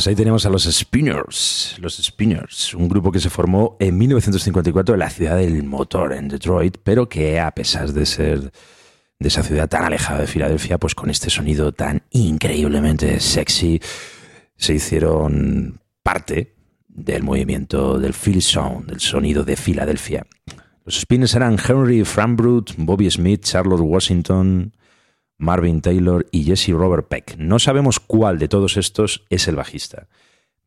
Pues 0.04 0.10
ahí 0.10 0.16
tenemos 0.16 0.44
a 0.44 0.50
los 0.50 0.64
Spinners. 0.64 1.76
Los 1.80 1.96
Spinners, 1.96 2.74
un 2.74 2.90
grupo 2.90 3.10
que 3.10 3.20
se 3.20 3.30
formó 3.30 3.78
en 3.80 3.96
1954 3.96 4.96
en 4.96 4.98
la 4.98 5.08
ciudad 5.08 5.38
del 5.38 5.62
motor, 5.62 6.12
en 6.12 6.28
Detroit, 6.28 6.76
pero 6.84 7.08
que 7.08 7.40
a 7.40 7.50
pesar 7.52 7.90
de 7.90 8.04
ser 8.04 8.52
de 9.18 9.28
esa 9.28 9.42
ciudad 9.42 9.66
tan 9.66 9.82
alejada 9.82 10.20
de 10.20 10.26
Filadelfia, 10.26 10.76
pues 10.76 10.94
con 10.94 11.08
este 11.08 11.30
sonido 11.30 11.72
tan 11.72 12.02
increíblemente 12.10 13.18
sexy, 13.18 13.80
se 14.58 14.74
hicieron 14.74 15.80
parte 16.02 16.54
del 16.86 17.22
movimiento 17.22 17.98
del 17.98 18.12
Phil 18.12 18.42
Sound, 18.42 18.88
del 18.88 19.00
sonido 19.00 19.42
de 19.42 19.56
Filadelfia. 19.56 20.26
Los 20.84 21.00
Spinners 21.00 21.34
eran 21.34 21.56
Henry 21.66 22.04
Frambrut, 22.04 22.72
Bobby 22.76 23.10
Smith, 23.10 23.42
Charlotte 23.42 23.80
Washington, 23.80 24.76
Marvin 25.38 25.80
Taylor 25.80 26.26
y 26.30 26.44
Jesse 26.44 26.70
Robert 26.70 27.08
Peck. 27.08 27.36
No 27.38 27.58
sabemos 27.58 28.00
cuál 28.00 28.38
de 28.38 28.48
todos 28.48 28.76
estos 28.76 29.24
es 29.30 29.48
el 29.48 29.56
bajista, 29.56 30.08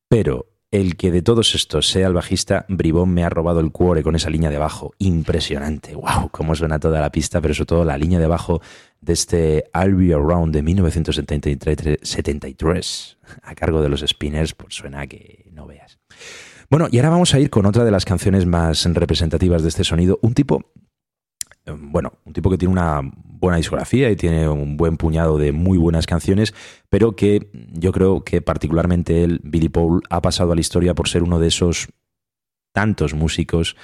pero 0.08 0.48
el 0.70 0.98
que 0.98 1.12
de 1.12 1.22
todos 1.22 1.56
estos 1.56 1.88
sea 1.88 2.08
el 2.08 2.14
bajista, 2.14 2.66
Bribón 2.68 3.14
me 3.14 3.24
ha 3.24 3.30
robado 3.30 3.62
el 3.62 3.72
cuore 3.72 4.04
con 4.04 4.16
esa 4.16 4.30
línea 4.30 4.50
de 4.50 4.58
bajo. 4.58 4.94
Impresionante. 4.98 5.96
¡Wow! 5.96 6.30
Cómo 6.32 6.56
suena 6.56 6.80
toda 6.80 7.00
la 7.00 7.10
pista, 7.10 7.40
pero 7.40 7.54
sobre 7.54 7.68
todo 7.68 7.86
la 7.86 7.98
línea 7.98 8.20
de 8.20 8.28
bajo 8.28 8.62
de 9.00 9.14
este 9.14 9.64
I'll 9.74 9.96
Be 9.96 10.14
Around 10.14 10.54
de 10.54 10.64
1973 10.64 12.00
73, 12.02 13.18
a 13.44 13.56
cargo 13.56 13.82
de 13.82 13.90
los 13.90 14.02
Spinners, 14.02 14.54
pues 14.56 14.76
suena 14.76 15.08
que 15.08 15.50
no 15.54 15.68
veas. 15.68 16.00
Bueno, 16.70 16.88
y 16.92 16.98
ahora 16.98 17.12
vamos 17.12 17.34
a 17.34 17.40
ir 17.40 17.50
con 17.50 17.66
otra 17.66 17.86
de 17.86 17.92
las 17.92 18.04
canciones 18.04 18.46
más 18.46 18.84
representativas 18.94 19.62
de 19.62 19.70
este 19.70 19.86
sonido. 19.86 20.20
Un 20.22 20.34
tipo 20.34 20.66
eh, 21.68 21.76
bueno, 21.78 22.14
un 22.26 22.34
tipo 22.34 22.50
que 22.50 22.58
tiene 22.58 22.72
una 22.72 23.02
buena 23.40 23.58
discografía 23.58 24.10
y 24.10 24.16
tiene 24.16 24.48
un 24.50 24.78
buen 24.78 24.98
puñado 24.98 25.38
de 25.38 25.52
muy 25.52 25.78
buenas 25.78 26.06
canciones, 26.06 26.54
pero 26.90 27.16
que 27.16 27.50
yo 27.74 27.92
creo 27.92 28.24
que 28.24 28.42
particularmente 28.42 29.24
él, 29.24 29.40
Billy 29.44 29.70
Paul, 29.70 30.02
ha 30.10 30.22
pasado 30.22 30.52
a 30.52 30.56
la 30.56 30.62
historia 30.62 30.96
por 30.96 31.08
ser 31.08 31.24
uno 31.24 31.40
de 31.40 31.48
esos 31.48 31.90
tantos 32.74 33.14
músicos 33.14 33.76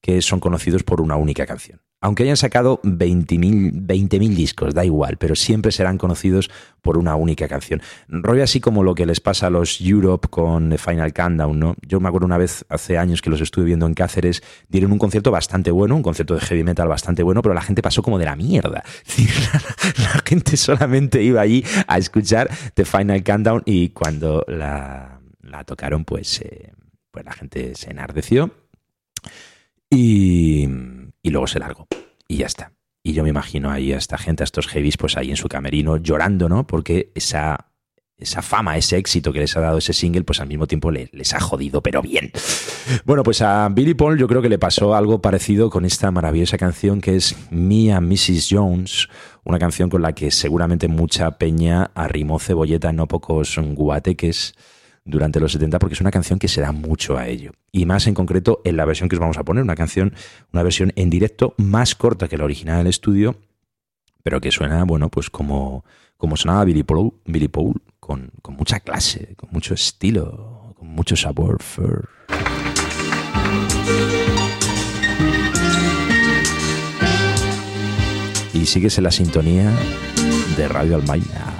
que 0.00 0.22
son 0.22 0.40
conocidos 0.40 0.82
por 0.82 1.00
una 1.00 1.16
única 1.16 1.46
canción. 1.46 1.80
Aunque 2.02 2.22
hayan 2.22 2.36
sacado 2.36 2.80
20.000 2.82 3.70
20 3.74 4.18
discos, 4.18 4.74
da 4.74 4.84
igual, 4.84 5.18
pero 5.18 5.34
siempre 5.34 5.70
serán 5.70 5.98
conocidos 5.98 6.50
por 6.80 6.96
una 6.96 7.14
única 7.14 7.46
canción. 7.46 7.82
Rollo 8.08 8.42
así 8.42 8.60
como 8.60 8.82
lo 8.82 8.94
que 8.94 9.04
les 9.04 9.20
pasa 9.20 9.48
a 9.48 9.50
los 9.50 9.80
Europe 9.80 10.28
con 10.28 10.70
The 10.70 10.78
Final 10.78 11.12
Countdown, 11.12 11.58
¿no? 11.58 11.76
Yo 11.86 12.00
me 12.00 12.08
acuerdo 12.08 12.26
una 12.26 12.38
vez, 12.38 12.64
hace 12.70 12.96
años 12.96 13.20
que 13.20 13.28
los 13.28 13.40
estuve 13.40 13.66
viendo 13.66 13.86
en 13.86 13.94
Cáceres, 13.94 14.42
dieron 14.68 14.92
un 14.92 14.98
concierto 14.98 15.30
bastante 15.30 15.70
bueno, 15.70 15.94
un 15.94 16.02
concierto 16.02 16.34
de 16.34 16.40
heavy 16.40 16.64
metal 16.64 16.88
bastante 16.88 17.22
bueno, 17.22 17.42
pero 17.42 17.54
la 17.54 17.62
gente 17.62 17.82
pasó 17.82 18.02
como 18.02 18.18
de 18.18 18.24
la 18.24 18.36
mierda. 18.36 18.82
La, 19.98 20.22
gente 20.24 20.56
solamente 20.56 21.22
iba 21.22 21.40
allí 21.40 21.64
a 21.86 21.98
escuchar 21.98 22.48
The 22.74 22.84
Final 22.84 23.22
Countdown 23.22 23.62
y 23.66 23.90
cuando 23.90 24.44
la, 24.46 25.20
la 25.42 25.64
tocaron, 25.64 26.04
pues, 26.04 26.40
eh, 26.40 26.72
pues 27.10 27.24
la 27.24 27.32
gente 27.32 27.74
se 27.74 27.90
enardeció 27.90 28.50
y, 29.90 30.68
y 31.22 31.30
luego 31.30 31.46
se 31.46 31.58
largó. 31.58 31.86
Y 32.28 32.38
ya 32.38 32.46
está. 32.46 32.72
Y 33.02 33.12
yo 33.14 33.22
me 33.22 33.30
imagino 33.30 33.70
ahí 33.70 33.92
a 33.92 33.96
esta 33.98 34.18
gente, 34.18 34.42
a 34.42 34.44
estos 34.44 34.68
heavies, 34.68 34.96
pues 34.96 35.16
ahí 35.16 35.30
en 35.30 35.36
su 35.36 35.48
camerino 35.48 35.96
llorando, 35.96 36.48
¿no? 36.50 36.66
Porque 36.66 37.10
esa, 37.14 37.70
esa 38.18 38.42
fama, 38.42 38.76
ese 38.76 38.98
éxito 38.98 39.32
que 39.32 39.40
les 39.40 39.56
ha 39.56 39.60
dado 39.60 39.78
ese 39.78 39.94
single, 39.94 40.22
pues 40.24 40.38
al 40.40 40.48
mismo 40.48 40.66
tiempo 40.66 40.90
le- 40.90 41.08
les 41.12 41.32
ha 41.32 41.40
jodido, 41.40 41.82
pero 41.82 42.02
bien. 42.02 42.30
Bueno, 43.06 43.22
pues 43.22 43.40
a 43.40 43.68
Billy 43.70 43.94
Paul 43.94 44.18
yo 44.18 44.28
creo 44.28 44.42
que 44.42 44.50
le 44.50 44.58
pasó 44.58 44.94
algo 44.94 45.22
parecido 45.22 45.70
con 45.70 45.86
esta 45.86 46.10
maravillosa 46.10 46.58
canción 46.58 47.00
que 47.00 47.16
es 47.16 47.34
and 47.50 48.06
Mrs. 48.12 48.48
Jones, 48.50 49.08
una 49.44 49.58
canción 49.58 49.88
con 49.88 50.02
la 50.02 50.12
que 50.14 50.30
seguramente 50.30 50.86
mucha 50.86 51.38
peña 51.38 51.90
arrimó 51.94 52.38
cebolleta, 52.38 52.92
no 52.92 53.08
pocos 53.08 53.56
guateques 53.58 54.54
durante 55.04 55.40
los 55.40 55.52
70 55.52 55.78
porque 55.78 55.94
es 55.94 56.00
una 56.00 56.10
canción 56.10 56.38
que 56.38 56.48
se 56.48 56.60
da 56.60 56.72
mucho 56.72 57.16
a 57.16 57.26
ello. 57.26 57.52
Y 57.72 57.86
más 57.86 58.06
en 58.06 58.14
concreto 58.14 58.60
en 58.64 58.76
la 58.76 58.84
versión 58.84 59.08
que 59.08 59.16
os 59.16 59.20
vamos 59.20 59.38
a 59.38 59.44
poner, 59.44 59.62
una 59.62 59.76
canción, 59.76 60.14
una 60.52 60.62
versión 60.62 60.92
en 60.96 61.10
directo 61.10 61.54
más 61.56 61.94
corta 61.94 62.28
que 62.28 62.38
la 62.38 62.44
original 62.44 62.78
del 62.78 62.88
estudio, 62.88 63.36
pero 64.22 64.40
que 64.40 64.50
suena, 64.50 64.84
bueno, 64.84 65.08
pues 65.08 65.30
como, 65.30 65.84
como 66.16 66.36
sonaba 66.36 66.64
Billy 66.64 66.82
Paul, 66.82 67.14
Billy 67.24 67.48
Paul 67.48 67.80
con, 67.98 68.30
con 68.42 68.56
mucha 68.56 68.80
clase, 68.80 69.34
con 69.36 69.50
mucho 69.50 69.74
estilo, 69.74 70.74
con 70.76 70.88
mucho 70.88 71.16
sabor. 71.16 71.58
Y 78.52 78.66
sigues 78.66 78.98
en 78.98 79.04
la 79.04 79.10
sintonía 79.10 79.72
de 80.56 80.68
Radio 80.68 80.96
Almaina. 80.96 81.59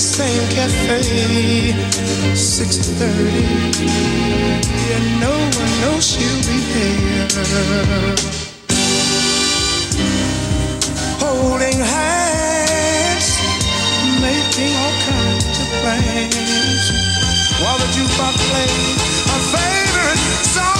Same 0.00 0.48
cafe, 0.48 1.74
6:30. 2.32 3.44
Yeah, 4.88 5.20
no 5.20 5.34
one 5.60 5.72
knows 5.82 6.04
she'll 6.08 6.42
be 6.48 6.58
there. 6.72 7.28
Holding 11.20 11.80
hands, 11.94 13.28
making 14.24 14.72
all 14.82 14.96
kinds 15.04 15.56
of 15.62 15.68
plans 15.80 16.84
while 17.60 17.78
the 17.78 17.88
jukebox 17.94 18.34
plays 18.48 19.00
our 19.32 19.42
favorite 19.52 20.22
song. 20.54 20.79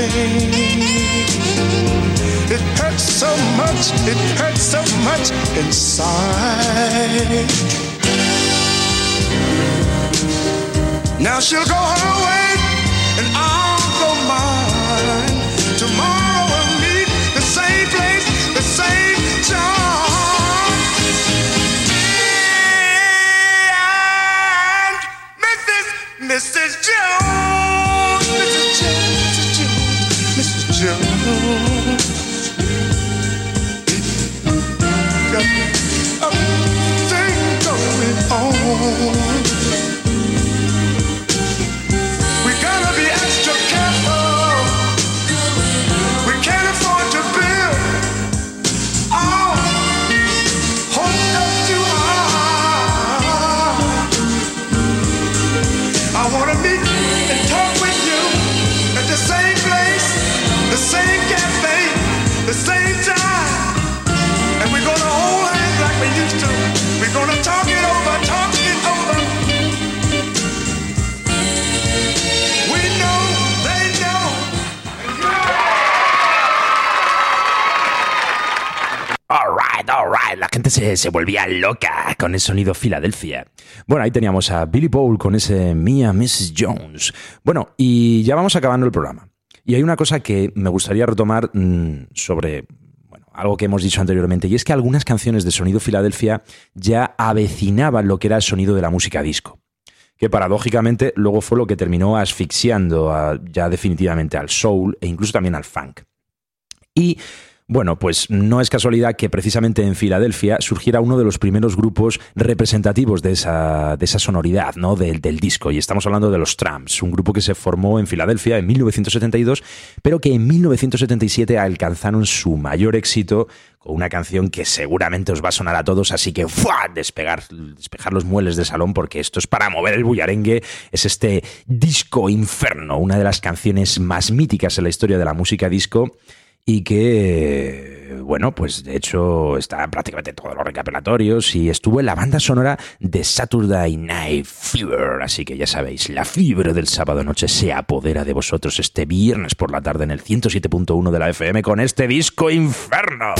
Believe. 0.00 1.28
It 2.50 2.62
hurts 2.80 3.04
so 3.04 3.30
much, 3.56 3.92
it 4.08 4.20
hurts 4.40 4.62
so 4.62 4.80
much 5.04 5.30
inside. 5.60 7.50
Now 11.20 11.38
she'll 11.40 11.64
go 11.64 11.74
her 11.74 12.14
way 12.26 12.48
and 13.18 13.26
I'll 13.36 13.90
go 14.00 14.10
mine. 14.32 15.36
Tomorrow 15.82 16.42
we'll 16.50 16.72
meet 16.84 17.08
the 17.34 17.44
same 17.56 17.86
place, 17.94 18.26
the 18.58 18.64
same 18.80 19.20
time. 19.52 20.80
And 24.88 24.96
Mrs. 25.44 25.86
Mrs. 26.30 26.72
se, 80.70 81.10
volvía 81.10 81.46
loca 81.46 82.14
con 82.18 82.34
el 82.34 82.40
sonido 82.40 82.74
Filadelfia. 82.74 83.46
Bueno, 83.86 84.04
ahí 84.04 84.10
teníamos 84.10 84.50
a 84.50 84.64
Billy 84.66 84.88
Paul 84.88 85.18
con 85.18 85.34
ese 85.34 85.74
Mia 85.74 86.12
Mrs. 86.12 86.54
Jones. 86.56 87.12
Bueno, 87.44 87.70
y 87.76 88.22
ya 88.22 88.34
vamos 88.34 88.56
acabando 88.56 88.86
el 88.86 88.92
programa. 88.92 89.28
Y 89.64 89.74
hay 89.74 89.82
una 89.82 89.96
cosa 89.96 90.20
que 90.20 90.52
me 90.54 90.70
gustaría 90.70 91.06
retomar 91.06 91.50
mm, 91.52 92.08
sobre 92.14 92.64
bueno, 93.08 93.26
algo 93.32 93.56
que 93.56 93.66
hemos 93.66 93.82
dicho 93.82 94.00
anteriormente, 94.00 94.48
y 94.48 94.54
es 94.54 94.64
que 94.64 94.72
algunas 94.72 95.04
canciones 95.04 95.44
de 95.44 95.50
sonido 95.50 95.80
Filadelfia 95.80 96.42
ya 96.74 97.14
avecinaban 97.18 98.08
lo 98.08 98.18
que 98.18 98.28
era 98.28 98.36
el 98.36 98.42
sonido 98.42 98.74
de 98.74 98.82
la 98.82 98.90
música 98.90 99.22
disco. 99.22 99.60
Que 100.16 100.30
paradójicamente 100.30 101.12
luego 101.16 101.40
fue 101.40 101.58
lo 101.58 101.66
que 101.66 101.76
terminó 101.76 102.16
asfixiando 102.16 103.40
ya 103.50 103.68
definitivamente 103.68 104.36
al 104.36 104.50
soul 104.50 104.96
e 105.00 105.06
incluso 105.06 105.32
también 105.32 105.54
al 105.54 105.64
funk. 105.64 106.02
Y 106.94 107.18
bueno, 107.70 108.00
pues 108.00 108.28
no 108.30 108.60
es 108.60 108.68
casualidad 108.68 109.14
que 109.14 109.30
precisamente 109.30 109.84
en 109.84 109.94
Filadelfia 109.94 110.56
surgiera 110.58 111.00
uno 111.00 111.16
de 111.16 111.22
los 111.22 111.38
primeros 111.38 111.76
grupos 111.76 112.18
representativos 112.34 113.22
de 113.22 113.30
esa, 113.30 113.96
de 113.96 114.04
esa 114.06 114.18
sonoridad, 114.18 114.74
¿no? 114.74 114.96
Del, 114.96 115.20
del 115.20 115.38
disco. 115.38 115.70
Y 115.70 115.78
estamos 115.78 116.04
hablando 116.04 116.32
de 116.32 116.38
los 116.38 116.56
Tramps, 116.56 117.00
un 117.00 117.12
grupo 117.12 117.32
que 117.32 117.40
se 117.40 117.54
formó 117.54 118.00
en 118.00 118.08
Filadelfia 118.08 118.58
en 118.58 118.66
1972, 118.66 119.62
pero 120.02 120.18
que 120.18 120.34
en 120.34 120.48
1977 120.48 121.58
alcanzaron 121.58 122.26
su 122.26 122.56
mayor 122.56 122.96
éxito 122.96 123.46
con 123.78 123.94
una 123.94 124.08
canción 124.08 124.50
que 124.50 124.64
seguramente 124.64 125.30
os 125.30 125.40
va 125.40 125.50
a 125.50 125.52
sonar 125.52 125.76
a 125.76 125.84
todos, 125.84 126.10
así 126.10 126.32
que 126.32 126.48
¡fua! 126.48 126.90
Despegar, 126.92 127.46
despejar 127.50 128.12
los 128.12 128.24
muebles 128.24 128.56
del 128.56 128.66
salón 128.66 128.94
porque 128.94 129.20
esto 129.20 129.38
es 129.38 129.46
para 129.46 129.70
mover 129.70 129.94
el 129.94 130.02
bullarengue, 130.02 130.64
es 130.90 131.06
este 131.06 131.44
Disco 131.66 132.28
Inferno, 132.28 132.98
una 132.98 133.16
de 133.16 133.22
las 133.22 133.40
canciones 133.40 134.00
más 134.00 134.32
míticas 134.32 134.76
en 134.76 134.84
la 134.84 134.90
historia 134.90 135.18
de 135.18 135.24
la 135.24 135.34
música 135.34 135.68
disco 135.68 136.16
y 136.64 136.82
que, 136.82 138.20
bueno, 138.22 138.54
pues 138.54 138.84
de 138.84 138.96
hecho 138.96 139.56
está 139.56 139.82
en 139.84 139.90
prácticamente 139.90 140.32
todos 140.32 140.54
los 140.54 140.64
recapitulatorios 140.64 141.54
y 141.54 141.68
estuvo 141.68 142.00
en 142.00 142.06
la 142.06 142.14
banda 142.14 142.38
sonora 142.38 142.78
de 142.98 143.24
Saturday 143.24 143.96
Night 143.96 144.46
Fever. 144.46 145.22
Así 145.22 145.44
que 145.44 145.56
ya 145.56 145.66
sabéis, 145.66 146.08
la 146.08 146.24
fiebre 146.24 146.72
del 146.72 146.86
sábado 146.86 147.24
noche 147.24 147.48
se 147.48 147.72
apodera 147.72 148.24
de 148.24 148.32
vosotros 148.32 148.78
este 148.78 149.04
viernes 149.04 149.54
por 149.54 149.70
la 149.70 149.80
tarde 149.80 150.04
en 150.04 150.10
el 150.10 150.22
107.1 150.22 151.10
de 151.10 151.18
la 151.18 151.30
FM 151.30 151.62
con 151.62 151.80
este 151.80 152.06
disco 152.06 152.50
inferno. 152.50 153.34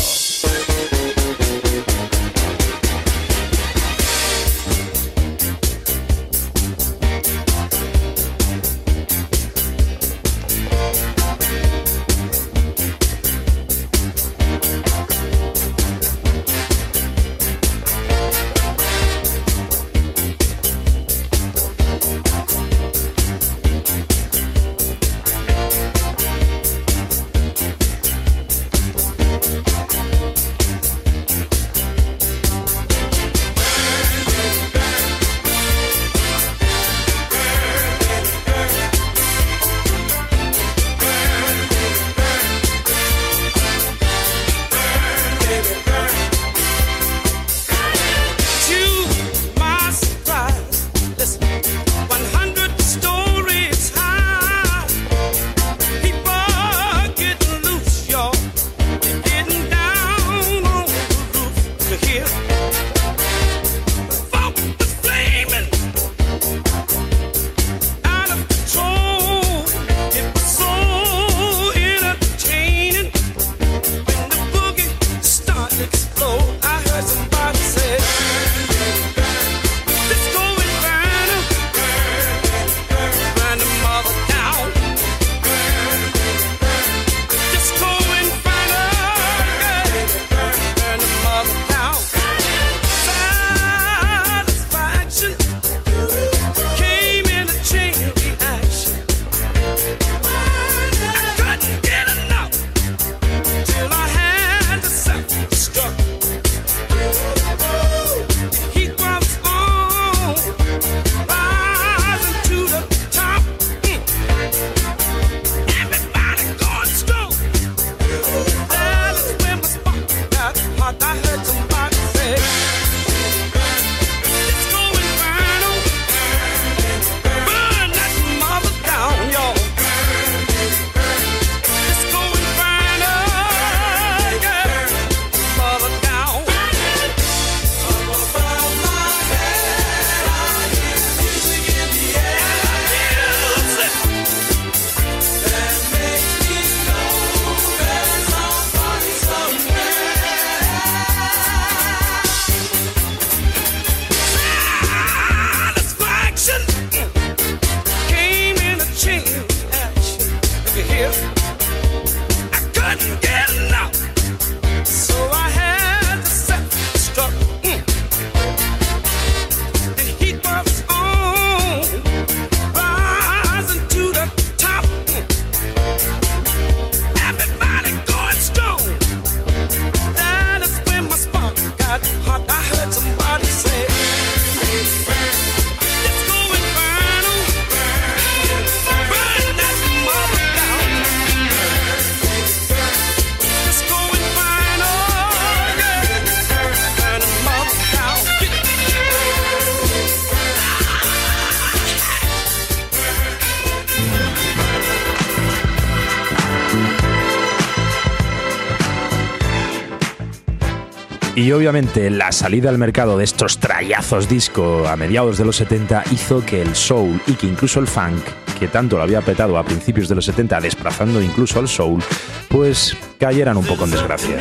Y 211.51 211.53
obviamente 211.53 212.11
la 212.11 212.31
salida 212.31 212.69
al 212.69 212.79
mercado 212.79 213.19
de 213.19 213.25
estos 213.25 213.59
trayazos 213.59 214.29
disco 214.29 214.87
a 214.87 214.95
mediados 214.95 215.37
de 215.37 215.45
los 215.45 215.57
70 215.57 216.05
hizo 216.13 216.47
que 216.47 216.63
el 216.63 216.77
soul 216.77 217.21
y 217.27 217.33
que 217.33 217.49
incluso 217.49 217.81
el 217.81 217.89
funk, 217.89 218.23
que 218.61 218.69
tanto 218.69 218.97
lo 218.97 219.03
había 219.03 219.21
petado 219.21 219.59
a 219.59 219.65
principios 219.65 220.09
de 220.09 220.15
los 220.15 220.25
70, 220.27 220.61
desplazando 220.61 221.21
incluso 221.21 221.59
al 221.59 221.67
soul, 221.67 222.01
pues 222.49 222.97
cayeran 223.19 223.57
un 223.57 223.65
poco 223.65 223.83
en 223.83 223.91
desgracia. 223.91 224.37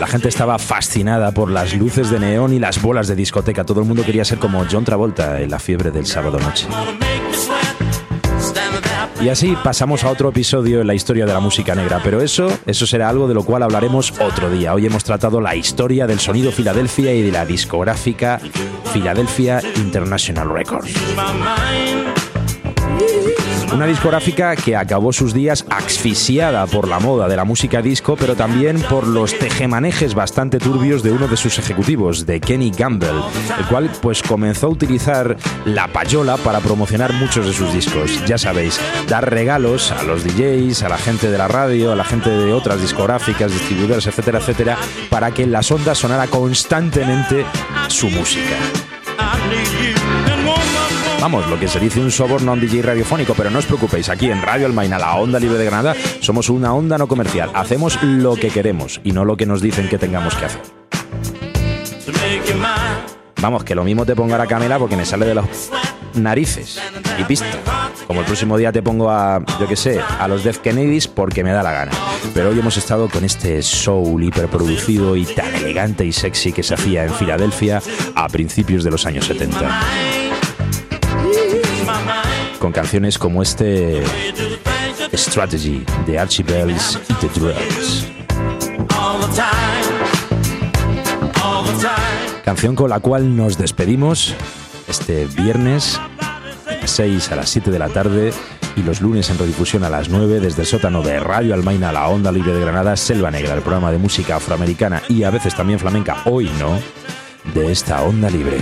La 0.00 0.08
gente 0.08 0.28
estaba 0.28 0.58
fascinada 0.58 1.30
por 1.30 1.52
las 1.52 1.72
luces 1.72 2.10
de 2.10 2.18
neón 2.18 2.52
y 2.52 2.58
las 2.58 2.82
bolas 2.82 3.06
de 3.06 3.14
discoteca. 3.14 3.62
Todo 3.62 3.82
el 3.82 3.86
mundo 3.86 4.02
quería 4.04 4.24
ser 4.24 4.38
como 4.38 4.66
John 4.68 4.84
Travolta 4.84 5.40
en 5.40 5.52
la 5.52 5.60
fiebre 5.60 5.92
del 5.92 6.06
sábado 6.06 6.40
noche. 6.40 6.66
Y 9.20 9.28
así 9.28 9.54
pasamos 9.62 10.02
a 10.04 10.10
otro 10.10 10.30
episodio 10.30 10.80
en 10.80 10.86
la 10.86 10.94
historia 10.94 11.26
de 11.26 11.34
la 11.34 11.40
música 11.40 11.74
negra, 11.74 12.00
pero 12.02 12.22
eso, 12.22 12.48
eso 12.64 12.86
será 12.86 13.10
algo 13.10 13.28
de 13.28 13.34
lo 13.34 13.44
cual 13.44 13.62
hablaremos 13.62 14.14
otro 14.18 14.50
día. 14.50 14.72
Hoy 14.72 14.86
hemos 14.86 15.04
tratado 15.04 15.42
la 15.42 15.54
historia 15.54 16.06
del 16.06 16.20
sonido 16.20 16.50
Filadelfia 16.50 17.12
y 17.12 17.20
de 17.20 17.30
la 17.30 17.44
discográfica 17.44 18.40
Philadelphia 18.94 19.60
International 19.76 20.48
Records. 20.50 20.94
Una 23.72 23.86
discográfica 23.86 24.56
que 24.56 24.76
acabó 24.76 25.12
sus 25.12 25.32
días 25.32 25.64
asfixiada 25.70 26.66
por 26.66 26.88
la 26.88 26.98
moda 26.98 27.28
de 27.28 27.36
la 27.36 27.44
música 27.44 27.80
disco, 27.80 28.16
pero 28.16 28.34
también 28.34 28.80
por 28.82 29.06
los 29.06 29.38
tejemanejes 29.38 30.14
bastante 30.14 30.58
turbios 30.58 31.02
de 31.02 31.12
uno 31.12 31.28
de 31.28 31.36
sus 31.36 31.58
ejecutivos, 31.58 32.26
de 32.26 32.40
Kenny 32.40 32.70
Gamble, 32.70 33.22
el 33.58 33.66
cual 33.66 33.90
pues 34.02 34.22
comenzó 34.22 34.66
a 34.66 34.70
utilizar 34.70 35.36
la 35.64 35.86
payola 35.88 36.36
para 36.36 36.60
promocionar 36.60 37.12
muchos 37.12 37.46
de 37.46 37.52
sus 37.52 37.72
discos. 37.72 38.24
Ya 38.26 38.38
sabéis, 38.38 38.80
dar 39.08 39.30
regalos 39.30 39.92
a 39.92 40.02
los 40.02 40.24
DJs, 40.24 40.82
a 40.82 40.88
la 40.88 40.98
gente 40.98 41.30
de 41.30 41.38
la 41.38 41.48
radio, 41.48 41.92
a 41.92 41.96
la 41.96 42.04
gente 42.04 42.28
de 42.28 42.52
otras 42.52 42.80
discográficas, 42.80 43.52
distribuidores, 43.52 44.06
etcétera, 44.06 44.40
etcétera, 44.40 44.78
para 45.08 45.30
que 45.30 45.44
en 45.44 45.52
las 45.52 45.70
ondas 45.70 45.98
sonara 45.98 46.26
constantemente 46.26 47.46
su 47.88 48.10
música. 48.10 48.56
Vamos, 51.20 51.46
lo 51.50 51.60
que 51.60 51.68
se 51.68 51.78
dice 51.78 52.00
un 52.00 52.10
soborno 52.10 52.50
a 52.50 52.54
un 52.54 52.60
DJ 52.60 52.80
radiofónico, 52.80 53.34
pero 53.34 53.50
no 53.50 53.58
os 53.58 53.66
preocupéis, 53.66 54.08
aquí 54.08 54.30
en 54.30 54.40
Radio 54.40 54.64
Almaina, 54.64 54.98
la 54.98 55.16
onda 55.16 55.38
libre 55.38 55.58
de 55.58 55.66
Granada, 55.66 55.94
somos 56.20 56.48
una 56.48 56.72
onda 56.72 56.96
no 56.96 57.08
comercial. 57.08 57.50
Hacemos 57.52 58.02
lo 58.02 58.36
que 58.36 58.48
queremos 58.48 59.02
y 59.04 59.12
no 59.12 59.26
lo 59.26 59.36
que 59.36 59.44
nos 59.44 59.60
dicen 59.60 59.90
que 59.90 59.98
tengamos 59.98 60.34
que 60.34 60.46
hacer. 60.46 60.62
Vamos, 63.42 63.64
que 63.64 63.74
lo 63.74 63.84
mismo 63.84 64.06
te 64.06 64.16
pongo 64.16 64.34
a 64.34 64.38
la 64.38 64.46
Camela 64.46 64.78
porque 64.78 64.96
me 64.96 65.04
sale 65.04 65.26
de 65.26 65.34
los 65.34 65.44
narices 66.14 66.80
y 67.18 67.24
pista. 67.24 67.46
Como 68.06 68.20
el 68.20 68.26
próximo 68.26 68.56
día 68.56 68.72
te 68.72 68.82
pongo 68.82 69.10
a, 69.10 69.44
yo 69.60 69.68
que 69.68 69.76
sé, 69.76 70.00
a 70.00 70.26
los 70.26 70.42
Death 70.42 70.56
Kennedys 70.56 71.06
porque 71.06 71.44
me 71.44 71.52
da 71.52 71.62
la 71.62 71.72
gana. 71.72 71.92
Pero 72.32 72.48
hoy 72.48 72.58
hemos 72.58 72.78
estado 72.78 73.10
con 73.10 73.24
este 73.24 73.60
soul 73.62 74.24
hiperproducido 74.24 75.14
y 75.16 75.26
tan 75.26 75.54
elegante 75.54 76.04
y 76.04 76.12
sexy 76.12 76.52
que 76.52 76.62
se 76.62 76.74
hacía 76.74 77.04
en 77.04 77.12
Filadelfia 77.12 77.82
a 78.14 78.26
principios 78.28 78.84
de 78.84 78.90
los 78.90 79.04
años 79.04 79.26
70 79.26 80.19
con 82.60 82.72
canciones 82.72 83.18
como 83.18 83.42
este 83.42 84.04
Strategy 85.14 85.84
de 86.06 86.18
Archie 86.18 86.44
Bells 86.44 87.00
y 87.08 87.14
The 87.14 87.28
Drugs. 87.40 88.06
Canción 92.44 92.76
con 92.76 92.90
la 92.90 93.00
cual 93.00 93.34
nos 93.34 93.56
despedimos 93.56 94.34
este 94.86 95.26
viernes 95.26 95.98
de 96.68 96.80
las 96.80 96.90
6 96.90 97.32
a 97.32 97.36
las 97.36 97.48
7 97.48 97.70
de 97.70 97.78
la 97.78 97.88
tarde 97.88 98.32
y 98.76 98.82
los 98.82 99.00
lunes 99.00 99.30
en 99.30 99.38
redifusión 99.38 99.82
a 99.84 99.90
las 99.90 100.10
9 100.10 100.40
desde 100.40 100.62
el 100.62 100.68
sótano 100.68 101.02
de 101.02 101.18
Radio 101.18 101.54
Almaina, 101.54 101.90
la 101.92 102.08
onda 102.08 102.30
libre 102.30 102.52
de 102.52 102.60
Granada, 102.60 102.96
Selva 102.96 103.30
Negra, 103.30 103.54
el 103.54 103.62
programa 103.62 103.90
de 103.90 103.98
música 103.98 104.36
afroamericana 104.36 105.02
y 105.08 105.22
a 105.22 105.30
veces 105.30 105.56
también 105.56 105.78
flamenca, 105.78 106.22
hoy 106.26 106.50
no, 106.58 106.78
de 107.54 107.72
esta 107.72 108.02
onda 108.02 108.28
libre. 108.28 108.58